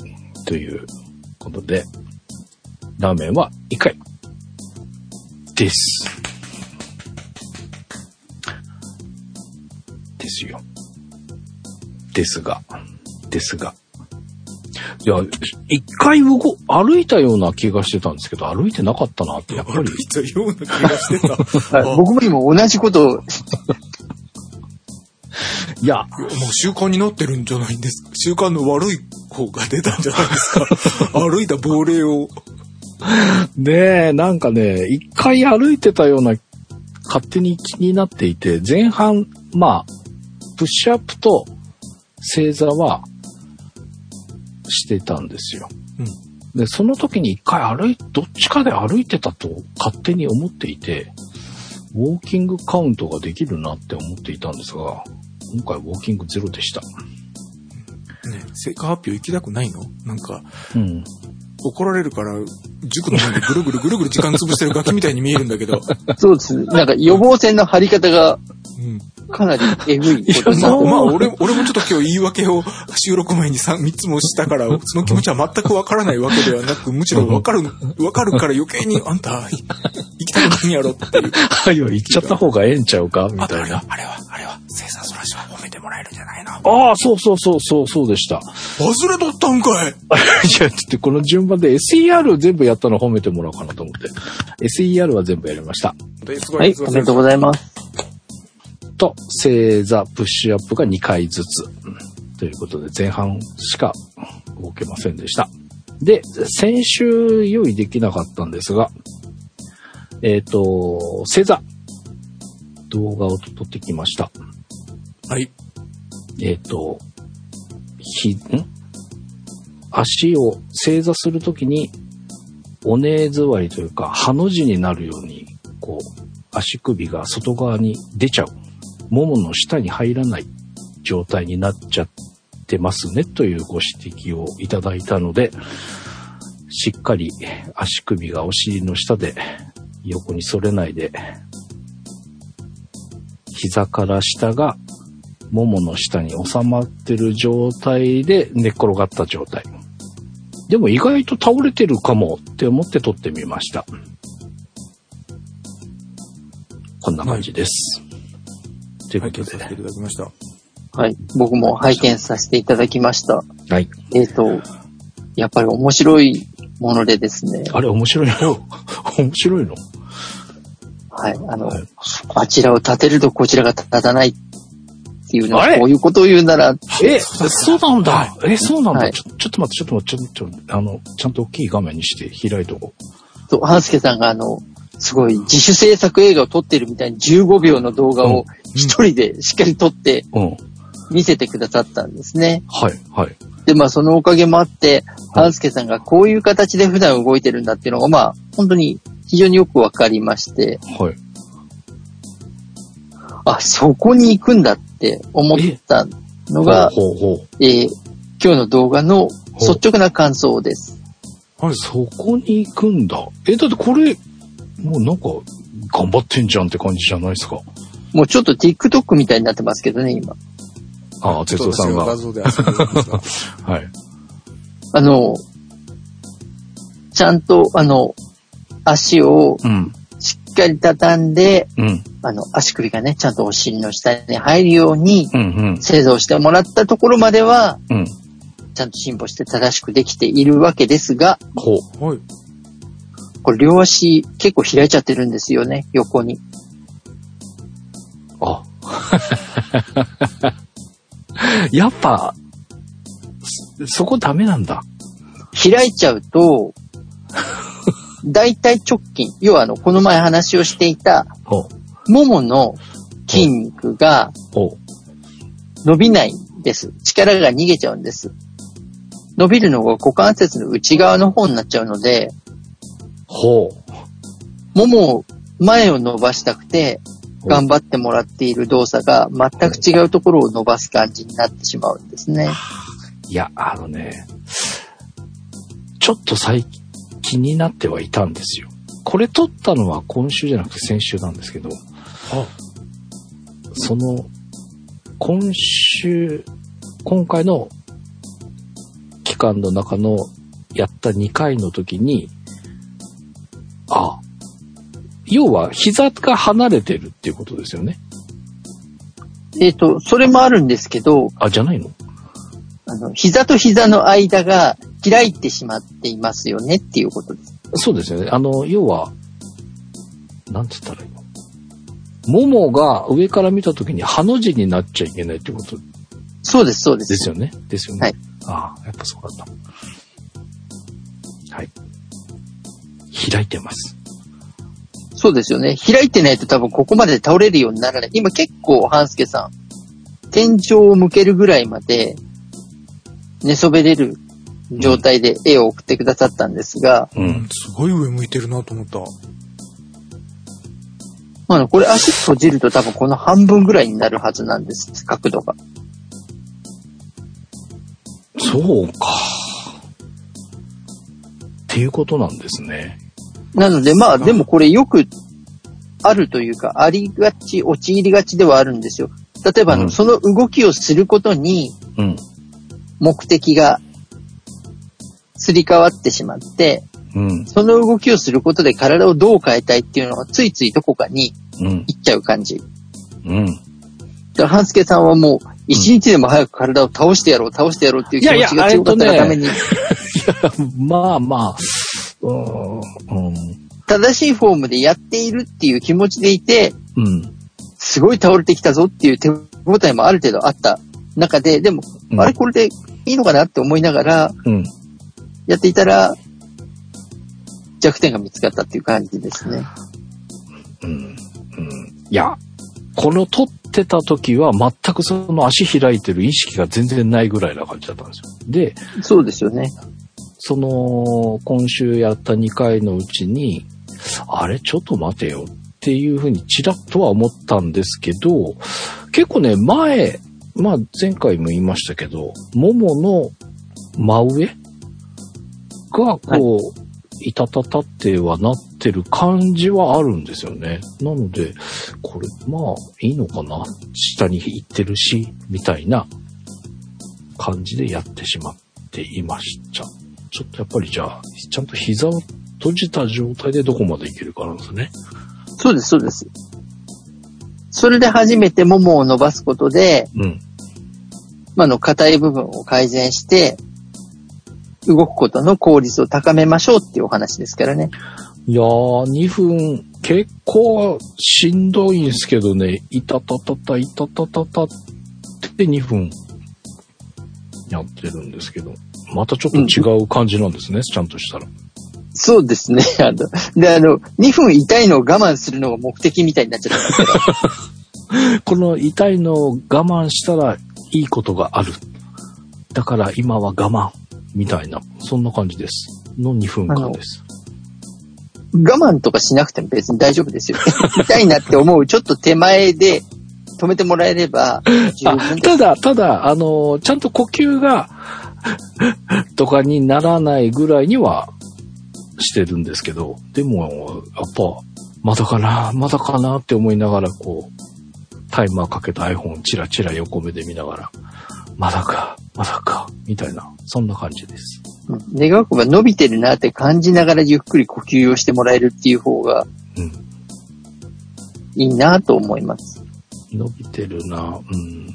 [0.47, 0.87] という
[1.39, 1.85] ことで、
[2.99, 3.99] ラーメンは1回。
[5.55, 6.09] です。
[10.17, 10.61] ですよ。
[12.15, 12.63] ですが、
[13.29, 13.75] ですが。
[15.05, 15.17] いや、
[15.69, 19.95] 一回動、歩いたような気がしてたんですけど、歩いてなかったなって、やっぱり歩。
[19.95, 21.79] いたような気がしてた。
[21.79, 23.21] はい僕も今同じことを、
[25.83, 28.11] いや、もう習慣になってるんじゃないんですか。
[28.15, 28.99] 習慣の悪い
[29.31, 30.67] 方が出たんじゃないですか。
[31.21, 32.29] 歩いた亡霊を。
[33.57, 36.35] で、なんかね、一回歩いてたような、
[37.05, 39.87] 勝手に気になっていて、前半、まあ、
[40.57, 41.45] プッシュアップと
[42.21, 43.05] 正座は
[44.71, 45.69] してたんですよ。
[46.55, 51.13] で、その時に一回歩い、どっちかで歩いてたと勝手に思っていて、
[51.95, 55.05] ウォーキングカウントができるなって思っていたんですが、
[55.53, 56.81] 今回ウォーキングゼロでした。
[56.81, 59.83] ね、成果発表行きたくないの？
[60.05, 60.43] なんか、
[60.75, 61.05] うん。
[61.63, 62.35] 怒られるから、
[62.85, 65.81] 塾の前でぐるぐるぐるぐる時間潰してるガキみたいに見えるんだけど。
[66.17, 66.55] そうです。
[66.65, 68.39] なんか予防線の張り方が
[68.79, 69.01] うん。
[69.31, 72.63] かなりエグいことにまあ、まあ、 俺、俺もちょっと今日言い訳を
[72.97, 77.63] 収録前に 3, 三つもしたから、その気持ちは全くわからないわけではなく、むしろわかる、
[77.99, 79.65] わかるから余計にあんた、い
[80.19, 81.33] 行きたくないんやろっていう。
[81.33, 83.29] はいよ、行っちゃった方がええんちゃうか？
[83.31, 86.53] みたいなあとあれは。、あれは、あれは、生産そらしは褒めてもらえるんじゃないの？
[86.89, 88.41] ああ、そうそうそうそう、そうでした。
[88.79, 89.93] 忘れとったんかい い
[90.61, 94.09] や、だってこの順番で SER 全部やったの褒めてもらおうかなと思って。
[94.67, 95.89] SER は全部やりました。
[95.89, 98.06] はい、おめでとうございます。
[98.97, 101.69] と、正座、プッシュアップが2回ずつ。
[102.39, 103.93] ということで、前半しか
[104.61, 105.49] 動けませんでした。
[106.01, 106.23] で、
[106.59, 108.91] 先週用意できなかったんですが、
[110.23, 111.63] えっ、と、正座。
[112.89, 114.31] 動画を撮ってきました。
[115.29, 115.51] はい。
[116.41, 116.99] えっ、と、
[117.99, 118.41] ひ、ん？
[119.91, 121.91] 足を正座するときに、
[122.85, 125.47] おね座りというか、ハの字になるように、
[125.81, 128.66] こう、足首が外側に出ちゃう。
[129.11, 130.47] ももの下に入らない
[131.03, 132.09] 状態になっちゃっ
[132.67, 135.51] てますね、というご指摘をいただいたので、
[136.69, 137.31] しっかり
[137.75, 139.35] 足首がお尻の下で
[140.05, 141.13] 横に反れないで、
[143.57, 144.77] 膝から下が
[145.51, 149.65] ももの下に収まってる状態で寝っ転がった状態。
[150.69, 153.87] でも意外と倒れてるかもって思って撮ってみました。
[157.01, 158.06] こんな感じです。
[159.09, 160.33] という拝ことで、見させていただきました。
[160.93, 161.17] はい。
[161.37, 163.43] 僕も拝見させていただきました。
[163.69, 163.89] はい。
[164.15, 164.61] えっ、と、
[165.35, 166.47] やっぱり面白い
[166.81, 167.65] ものでですね。
[167.73, 168.59] あれ面白いの？
[169.19, 169.75] 面白いの？
[171.11, 171.33] はい。
[171.49, 171.85] あのはい、
[172.35, 174.33] あちらを立てるとこちらが立たないっ
[175.29, 175.79] ていうのは、あれ？
[175.79, 178.35] こういうことを言うなら、え、そうなんだ。
[178.45, 179.01] え、そうなんだ。
[179.01, 183.49] はいちょちょっと待って、ちょっと待って、ちょっと、ちょっとあの、ちゃんと大きい画面にして開いとこう。
[183.49, 184.61] と、半助さんがあの、
[184.99, 190.57] すごい自主制作映画を撮ってるみたいに15秒の動画を一人でしっかり撮ってうん。
[191.09, 192.65] 見せてくださったんですね。
[192.69, 193.37] はい、はい。
[193.65, 201.15] で、まあそのおかげもあって、半助さんがこういう形で普段動いてるんだっていうのが、まあ本当に非常によくわかりまして、はい。
[203.45, 206.09] あ、そこに行くんだって思った
[206.49, 207.47] のが、ほうほう。
[207.61, 208.07] えー
[208.43, 209.29] 今日の動画の
[209.59, 211.01] 率直な感想です。
[211.59, 211.75] はい。
[211.75, 213.29] そこに行くんだ。
[213.49, 214.17] え、だってこれ、
[214.83, 215.29] もうなんか、
[215.93, 217.61] 頑張ってんじゃんって感じじゃないですか。
[218.13, 220.35] もうちょっと TikTok みたいになってますけどね、今。
[221.23, 222.05] ああ、哲夫さんが。
[222.05, 223.89] はい。
[224.93, 225.37] あの、
[227.13, 228.15] ちゃんと、あの、
[228.85, 229.93] 足をうん。
[230.19, 232.05] しっかり畳んで、うん。
[232.23, 235.79] あの、足首がね、ちゃんとお尻の下に入るように、うん。
[235.81, 237.97] 製造してもらったところまでは、うん。
[237.99, 238.07] うん。
[238.75, 242.05] ちゃんと進歩して正しくできているわけですが、ほう。
[242.05, 242.19] はい。
[243.47, 246.41] これ両足結構開いちゃってるんですよね、横に。
[248.41, 248.65] あ。
[251.71, 252.35] やっぱ、
[253.79, 254.83] そそこダメなんだ。
[255.53, 256.75] 開いちゃうと、
[258.25, 261.29] 大体直筋、要はあの、この前話をしていた。
[262.09, 262.75] ももの
[263.29, 264.77] 筋肉がほ
[265.85, 266.93] 伸びないんです。
[267.05, 268.33] 力が逃げちゃうんです。
[269.37, 272.46] 伸びるのが股関節の内側の方になっちゃうので、う。
[273.27, 273.71] ほ
[274.75, 274.79] う。
[274.79, 275.25] ももを
[275.59, 277.01] 前を伸ばしたくて、
[277.47, 282.51] 頑張ってもらっている動作が全く違うところを伸ばす感じになってしまうんですね。
[283.29, 284.27] いや、あのね、
[286.01, 286.83] ちょっと最近
[287.23, 288.69] 気になってはいたんですよ。
[289.05, 291.71] これ撮ったのは今週じゃなくて先週なんですけど、
[293.73, 294.27] その、
[295.19, 296.45] 今週、
[297.05, 297.69] 今回の
[299.25, 300.17] 期間の中の
[300.75, 302.29] やった2回の時に、
[303.91, 304.19] あ、
[305.27, 307.99] 要は膝が離れてるっていうことですよね。
[309.61, 311.91] えっ、と、それもあるんですけど、あ、じゃないの？
[312.87, 317.55] あの、膝と膝の間が開いてしまっていますよねっていうことです。
[317.75, 318.29] そうですよね。
[318.31, 319.13] あの、要は、
[320.51, 321.17] なんつったらいいの？
[322.29, 325.77] ももが上から見たときにハの字になっちゃいけないってこと？
[326.43, 327.09] そうです、そうです。
[327.13, 327.53] ですよね。
[327.69, 328.01] ですよね。
[328.03, 328.15] はい
[328.49, 329.47] ああ、やっぱそうだった。
[333.31, 333.97] 開いてます。
[335.17, 335.77] そうですよね。
[335.77, 338.11] 開いてないと多分ここまで倒れるようにならない。
[338.13, 342.17] 今結構、半助さん、天井を向けるぐらいまで
[343.43, 344.19] 寝そべれる
[344.71, 347.21] 状態で絵を送ってくださったんですが、う。
[347.21, 349.01] うんん、すごい上向いてるなと思った。
[351.49, 355.55] まあ、これ足閉じると多分この半分ぐらいになるはずなんです、角度が。
[358.39, 358.93] そうか。
[361.63, 363.06] っていうことなんですね。
[363.57, 365.05] なのでまあ、でもこれよく
[366.03, 369.11] あるというか、ありがち、陥りがちではあるんですよ。
[369.45, 372.17] 例えばうんその動きをすることにうん。
[372.99, 373.79] 目的が
[375.37, 376.83] すり替わってしまって、
[377.15, 377.47] うん。
[377.47, 381.85] その動きをすることで体をどう変えたいっていうのがついついどこかにうん。
[381.87, 382.61] 行っちゃう感じ。
[383.25, 383.47] うん。
[383.47, 389.49] だから、半助さんはもう、一日でも早く体を倒してやろう、倒してやろうっていう気いやいや持ちが強かったがために、
[390.79, 391.57] まあまあ、
[392.23, 393.46] うん。
[393.89, 394.03] うん。
[394.03, 397.37] 正しいフォームでやっているっていう気持ちでいて、うん。
[397.79, 399.39] すごい倒れてきたぞっていう手応
[399.85, 400.79] えもある程度あった
[401.17, 402.69] 中で、でも、うんあれこれで
[403.05, 404.65] いいのかなって思いながらうん。
[405.47, 406.15] やっていたら、
[407.81, 409.65] 弱点が見つかったっていう感じですね。
[410.83, 410.91] うん。
[410.91, 411.17] うん。
[412.11, 412.37] いや、
[412.97, 418.25] この撮ってた時は全くその足開いてる意識が全然ないぐらいな感じだったんですよ。
[418.49, 419.71] で、そうですよね。
[420.39, 423.67] その、今週やった2回のうちに、
[424.29, 428.57] あれ、ちょっと待てよっていうふうにちらっとは思ったんですけど、
[429.13, 430.19] 結構ね、前、
[430.55, 433.31] まあ前回も言いましたけど、ももの
[433.99, 434.47] 真上
[435.93, 436.87] がこう、
[437.21, 440.81] いたたたってはなってる感じはあるんですよね。
[441.01, 441.55] なので、
[442.03, 443.65] これ、まあ、いいのかな
[443.95, 446.07] 下に行ってるし、みたいな
[447.39, 448.57] 感じでやってしまっ
[448.91, 449.85] ていました。
[450.31, 452.13] ちょっとやっぱりじゃあ、ちゃんと膝を
[452.59, 454.91] 閉じた状態でどこまでいけるかなんですね。
[455.59, 456.27] そうです、そうです。
[457.71, 460.41] それで初めてももを伸ばすことで、うん。
[461.55, 463.57] まあ、あの、硬い部分を改善して、
[464.87, 467.91] 動くことの効率を高めましょうっていうお話ですからね。
[468.47, 474.69] いやー、2分、結構しんどいんですけどね、いたたたた、いたたたたっ
[475.57, 476.11] て2分
[477.71, 478.73] やってるんですけど、
[479.15, 481.47] またちょっと違う感じなんですね、ちゃんとしたら。
[482.17, 482.83] そうですね。
[483.01, 487.23] あの、で、あの、2分痛いのを我慢するのが目的みたいになっちゃってますか
[488.09, 488.41] ら。
[488.45, 490.57] この痛いのを我慢したら
[490.93, 491.73] いいことがある。
[492.73, 493.91] だから今は我慢。
[494.35, 496.05] みたいな、そんな感じです。
[496.19, 497.23] の2分間です。
[498.53, 500.59] 我慢とかしなくても別に大丈夫ですよ。
[501.03, 503.03] 痛いなって思うちょっと手前で
[503.59, 504.63] 止めてもらえれば。
[505.43, 507.89] ただ、ただ、あの、ちゃんと呼吸が、
[509.37, 511.31] とかにならないぐらいには
[512.27, 514.61] してるんですけど、でも、やっぱ、
[515.03, 520.91] まだかな、まだかなって思いながら、こう、タイマーかけた iPhone チラチラ横目で見ながら、
[521.57, 524.63] まだか、まだか、みたいな、そんな感じです。
[524.89, 529.45] うん願わくば伸びてるなって感じながらゆっくり呼吸をしてもらえるっていう方が
[529.77, 529.93] うん。
[531.57, 532.85] いいなと思います。
[533.33, 534.95] 伸びてるな、うん。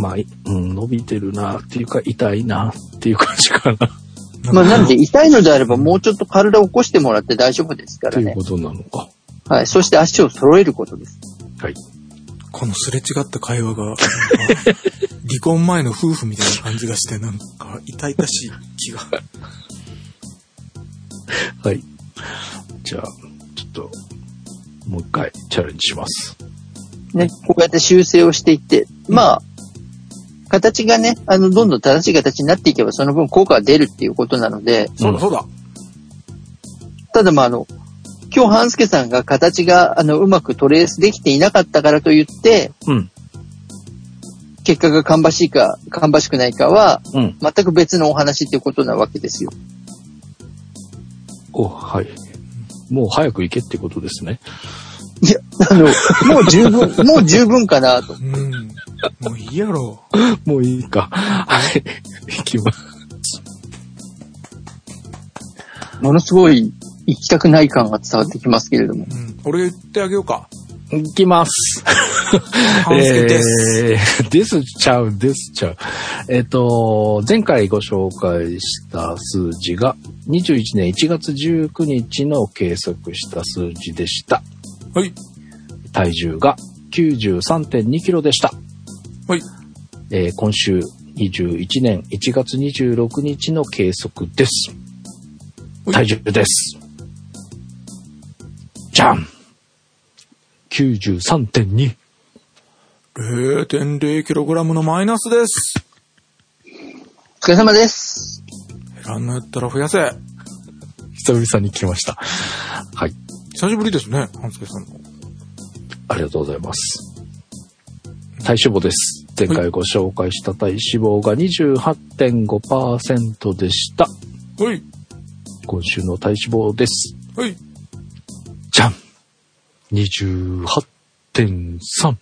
[0.00, 3.78] まあ、いうん、伸びてるな、っていうか、痛いな、っていう感じかな、
[4.44, 8.24] まあなんで痛いのであればもうちょっと体を起こしてもらって大丈夫ですからね。
[8.24, 9.08] ということなのか。
[9.48, 9.66] はい。
[9.66, 11.18] そして足を揃えることです。
[11.58, 11.74] はい。
[12.52, 13.96] このすれ違った会話が、離
[15.42, 19.00] 婚前の夫婦みたいな感じがして、なんか痛々しい気が。
[21.62, 21.82] はい。
[22.82, 23.02] じゃあ、
[23.54, 23.90] ちょっと、
[24.86, 26.36] もう一回チャレンジします。
[27.14, 29.42] ね、こうやって修正をしていって、まあ、
[30.48, 35.44] 形がね、あの、どんどん正しい形になっていけばその分効果が出るっていうことなので、そうだそうだ。
[37.12, 37.66] ただまああの、
[38.34, 43.10] 今日半助さんが形があの、うまくトレースできていなかったからといって、うん。
[44.64, 47.36] 結果が芳しいか、芳しくないかは、うん。
[47.40, 49.50] 全く別のお話っていうことなわけですよ。
[51.52, 52.08] お、はい。
[52.90, 54.40] もう早く行けってことですね。
[55.20, 55.40] いや、
[55.70, 55.86] あの、
[56.32, 58.14] もう十分、もう十分かなと。
[59.22, 59.28] うん。
[59.28, 60.02] もういいやろ。
[60.44, 61.08] もういいか。
[61.10, 61.82] はい。
[62.38, 62.88] 行きます。
[66.00, 66.72] ものすごい
[67.06, 69.06] 行きたくない感が伝わってきますけれども。
[69.10, 69.40] うん。
[69.44, 70.48] 俺言ってあげようか。
[70.90, 71.84] 行きます。
[72.90, 75.76] えーですちゃう、ですちゃう。
[76.28, 79.96] えっ、と、前回ご紹介した数字が
[80.28, 84.42] 21年1月19日の計測した数字でした。
[84.94, 85.12] はい。
[85.92, 86.56] 体重が
[86.92, 88.52] 93.2キロでした。
[89.28, 89.42] はい。
[90.10, 94.70] えー今週21年1月26日の計測です。
[95.84, 96.78] はい体重です。
[98.90, 99.26] じゃん
[100.70, 101.94] !93.2!
[103.16, 105.74] 0.0kg のマイナスです。
[106.64, 108.42] お疲れ様です。
[108.94, 110.10] 減らんのやったら増やせ。
[111.26, 112.14] 久々に来ました。
[112.14, 113.12] はい。
[113.52, 115.00] 久しぶりですね、半助さんの。
[116.08, 117.07] ありがとうございます。
[118.44, 119.24] 体脂肪です。
[119.38, 124.08] 前回ご紹介した体脂肪が28.5%でした。
[124.62, 124.82] はい。
[125.66, 127.14] 今週の体脂肪です。
[127.36, 127.54] はい。
[128.70, 128.94] じゃん
[129.92, 132.16] !28.3!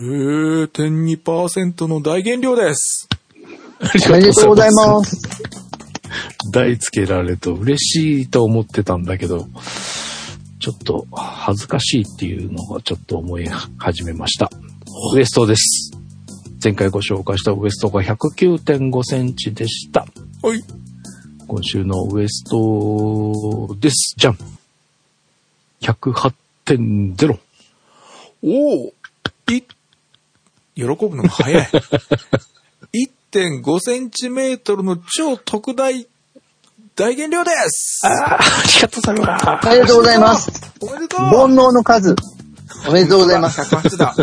[0.00, 3.06] 0.2%の大減量です。
[3.80, 5.20] ありおめでとうございます。
[6.52, 9.46] 台つけられると嬉しいと思ってたんだけど、
[10.58, 13.48] ちょっと恥ずかしいっていうのがちょっと思い
[13.78, 14.50] 始めました。
[15.14, 15.92] ウエストです。
[16.62, 20.06] 前回ご紹介したウエストが109.5センチでした。
[20.42, 20.62] はい。
[21.46, 24.14] 今週のウエストです。
[24.16, 24.38] じゃん
[25.80, 27.38] !108.0。
[28.42, 28.92] おお
[29.50, 29.62] い、
[30.74, 31.68] 喜ぶのが早い。
[33.32, 36.06] 1.5センチメートルの超特大
[36.96, 38.38] 大減量ですああ、あ
[38.76, 39.48] りがとうございます。
[39.48, 40.72] ありがとうございます。
[40.80, 42.16] おめでとう煩悩の数。
[42.88, 43.60] おめでとうございます。
[43.60, 44.14] 108だ。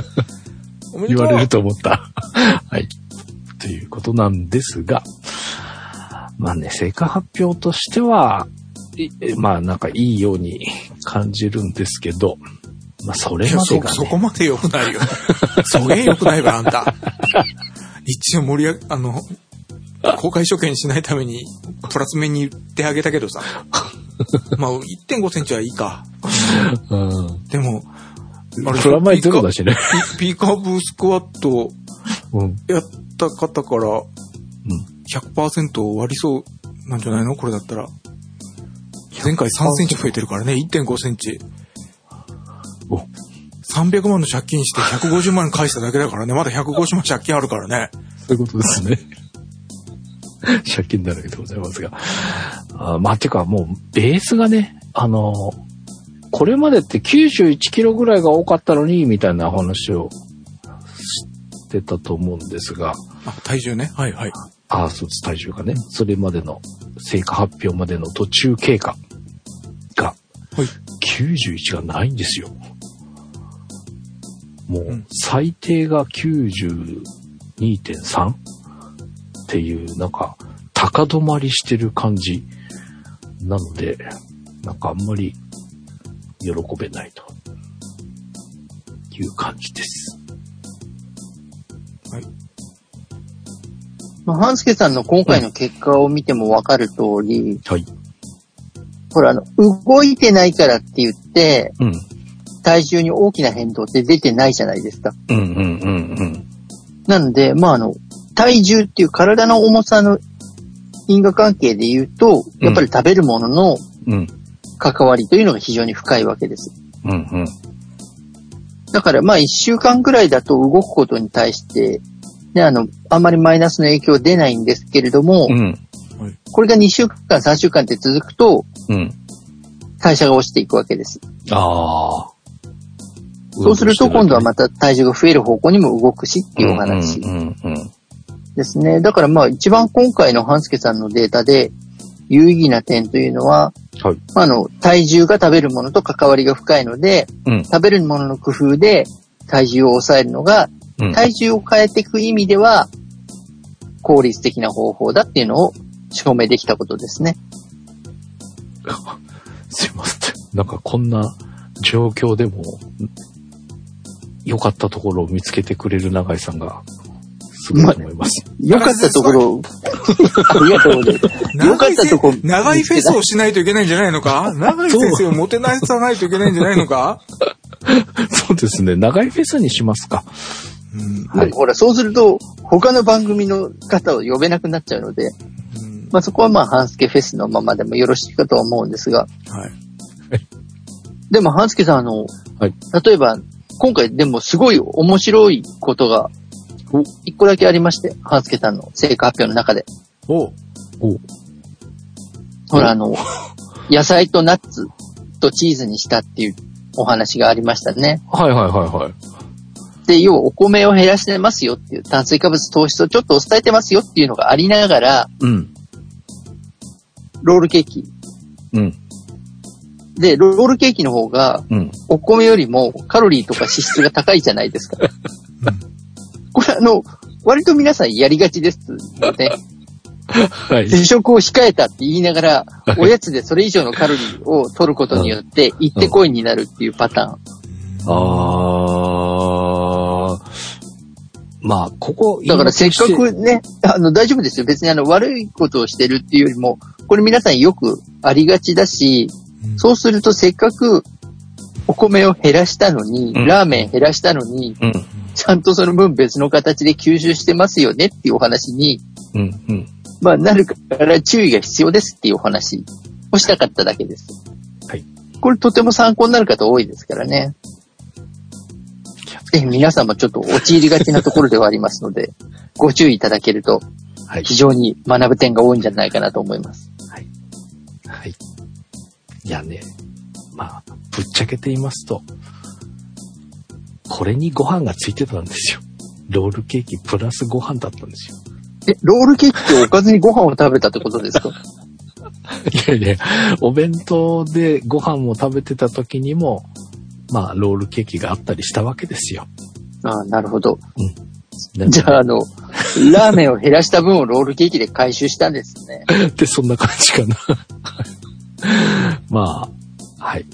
[1.07, 2.11] 言われると思った。
[2.69, 2.87] はい。
[3.59, 5.03] ということなんですが、
[6.37, 8.47] まあね、成果発表としては、
[8.95, 10.67] いまあなんかいいように
[11.03, 12.37] 感じるんですけど、
[13.05, 14.99] まあそれまでがね、そこまで良くないよ。
[15.65, 16.93] そげえ良くないわ、あんた。
[18.05, 19.21] 一応盛り上げ、あの、
[20.17, 21.45] 公開処刑にしないために、
[21.89, 23.41] プラス面に言ってあげたけどさ。
[24.57, 24.71] まあ、
[25.07, 26.03] 1.5センチはいいか。
[26.89, 27.43] うん。
[27.47, 27.83] でも、
[28.81, 29.75] プラマイゼロだしね。
[30.19, 31.71] ピピーカーブスクワット
[32.33, 32.55] うん。
[32.67, 32.83] やっ
[33.17, 34.03] た方から
[35.11, 36.43] 100%割りそう
[36.89, 37.35] なんじゃないの？
[37.35, 37.87] これだったら。
[39.23, 41.39] 前回3センチ増えてるからね、1.5センチ。
[42.89, 42.97] お
[43.73, 47.89] 300万の借金して150万返しただけだからね、まだ150万借金あるからね。
[48.27, 48.99] そういうことですね。
[50.63, 51.91] 借金だらけでございますが。
[52.75, 55.51] あまあ、てかもう、ベースがね、あの、
[56.31, 62.93] これまでって91キロぐらいが多かったのに、みたいな話をしてたと思うんですが、
[63.25, 63.91] あ、体重ね？
[63.95, 64.31] はいはい。
[64.69, 66.61] ああ、そうです、体重がね、それまでの、
[66.99, 68.95] 成果発表までの途中経過
[69.95, 70.13] が、は
[70.63, 70.65] い。
[71.01, 72.49] 91がないんですよ。
[74.67, 78.35] もう、うん最低が92.3っ
[79.47, 80.37] ていう、なんか、
[80.73, 82.43] 高止まりしてる感じ
[83.41, 83.97] なので、
[84.63, 85.33] なんかあんまり
[86.53, 87.23] 喜べないと
[89.15, 90.17] いう感じです。
[92.11, 92.23] はい。
[94.25, 97.85] まあ、半助さんの今回の結果を見てもわかる通り、はい。
[99.13, 101.93] ほら、あの、動いてないからって言って、うん。
[102.63, 105.13] 体重に大きな変動って出てないじゃないですか。
[105.29, 106.47] うんうんうんうん。
[107.07, 107.93] なので、まあ、あの、
[108.35, 110.19] 体重っていう体の重さの
[111.07, 113.77] 因果関係で言うと、やっぱり食べるものの
[114.07, 114.27] うん。
[114.77, 116.71] 関わりというのが非常に深いわけです。
[117.03, 117.45] うんうん。
[118.91, 122.01] だからまあ一週間くらいだと動くことに対して、
[122.53, 125.77] ね、あの、あんまりマイナスの影響出ないんですけれども、うん。
[126.51, 129.11] これが2週間、3週間って続くと、うん。
[129.99, 131.19] 代謝が落ちていくわけです。
[131.51, 132.37] ああ。
[133.51, 137.91] そうすると今度はまた体重が増える方向にも動くしっていうお話うんうんうん
[138.55, 139.01] ですね。
[139.01, 141.71] だからまあ一番今回の半助さんのデータで
[142.29, 144.17] 有意義な点というのは、はい。
[144.33, 147.63] まああの、体重が食べるものと関わりが深いので、うん。
[147.63, 149.05] 食べるものの工夫で
[149.47, 150.69] 体重を抑えるのが、
[150.99, 151.13] うん。
[151.13, 152.87] 体重を変えていく意味では、
[154.01, 155.73] 効率的な方法だっていうのを
[156.11, 157.35] 証明できたことですね。
[159.69, 160.35] すいません。
[160.53, 161.35] なんかこんな
[161.81, 162.79] 状況でも、
[164.45, 166.81] 良かったところを見つけてくれる永井さんが、
[167.67, 168.45] すごいと思います。
[168.59, 171.67] 良かったところ、 ありがとうございます。
[171.67, 174.53] 良かったところ、長いフェスをしないといけないんじゃないのか？
[174.55, 177.21] 長いフェスをもてなさないといけないんじゃないのか？
[178.47, 178.95] そうですね。
[178.95, 180.23] 長いフェスにしますか。
[180.95, 180.97] う
[181.35, 181.39] ん。
[181.39, 181.51] はい。
[181.51, 189.71] ほら、そうすると、他の番組の方を呼べなくなっちゃうので、うんまあそこはまあ、半助フェスのままでもよろしいかとは思うんですが、はい。
[191.29, 192.25] でも半助さん、あの、
[192.59, 193.37] はい例えば、
[193.79, 196.29] 今回でもすごい面白いことが
[196.91, 199.85] お、一個だけありまして、半助さんの成果発表の中で。
[200.27, 200.53] おう
[200.99, 201.17] お
[202.69, 203.15] ほら、あの、
[203.89, 204.87] 野菜とナッツ
[205.39, 206.55] とチーズにしたっていう
[206.97, 208.21] お話がありましたね。
[208.31, 209.13] はいはいはいはい。
[210.07, 215.73] で、要はお米を減らしてますよっていう、炭水化物糖質をちょっと抑えてますよっていうのがありながら、うん。
[217.43, 218.03] ロールケーキ
[218.73, 218.93] うん。
[220.15, 221.91] で、ロールケーキの方が、うん。
[222.07, 224.97] お米よりもカロリーとか脂質が高いじゃないですか。
[226.53, 227.03] これあの、
[227.43, 228.79] 割と皆さんやりがちです
[229.21, 229.51] よね。
[230.69, 230.89] はい。
[230.89, 232.65] 主食を控えたって言いながら、
[232.97, 237.37] おやつでそれ以上のカロリーを取ることによって、行ってこいになるっていうパターン。
[238.09, 240.67] あー。
[241.61, 244.65] まあ、ここ、だからせっかくね、あの、大丈夫ですよ。
[244.65, 251.03] 別にあの、悪いことをしてるっていうよりも、これ皆さんよくありがちだし、うんそうするとせっかく
[251.87, 254.93] お米を減らしたのに、うんラーメン減らしたのに、うん、
[255.35, 258.99] ちゃんとその分別の形で吸収してますよねっていうお話に、
[259.33, 259.87] うん、うん。
[260.21, 262.83] まあ、なるから注意が必要ですっていうお話
[263.31, 264.27] をしたかっただけです。
[264.87, 265.03] はい。
[265.39, 267.53] これとても参考になる方多いですからね。
[269.51, 272.33] ぜひ皆さんもちょっと陥りがちなところではありますので、
[272.77, 273.81] ご注意いただけると
[274.27, 274.43] はい。
[274.43, 276.91] 非常に学ぶ点が多いんじゃないかなと思います。
[277.09, 277.27] はい。
[278.07, 278.35] はい。
[279.43, 279.79] いやね、
[280.53, 280.83] まあ、
[281.17, 282.21] ぶっちゃけて言いますと、
[284.07, 285.79] これにご飯がついてたんですよ。
[286.29, 288.37] ロールケーキプラスご飯だったんですよ。
[288.87, 291.49] え、ロールケーキっておかずにご飯を食べたってことですか？
[291.49, 293.15] いやいや、
[293.61, 296.63] お弁当でご飯を食べてた時にも、
[297.31, 299.47] まあ、ロールケーキがあったりしたわけですよ。
[300.03, 300.77] ああ、なるほど。
[301.77, 302.35] なんか じゃあ、あの、
[303.11, 306.05] ラーメンを減らした分をロールケーキで回収したんですね。
[306.37, 307.35] で、そんな感じかな。
[309.29, 309.69] ま
[310.19, 310.45] あ、はい。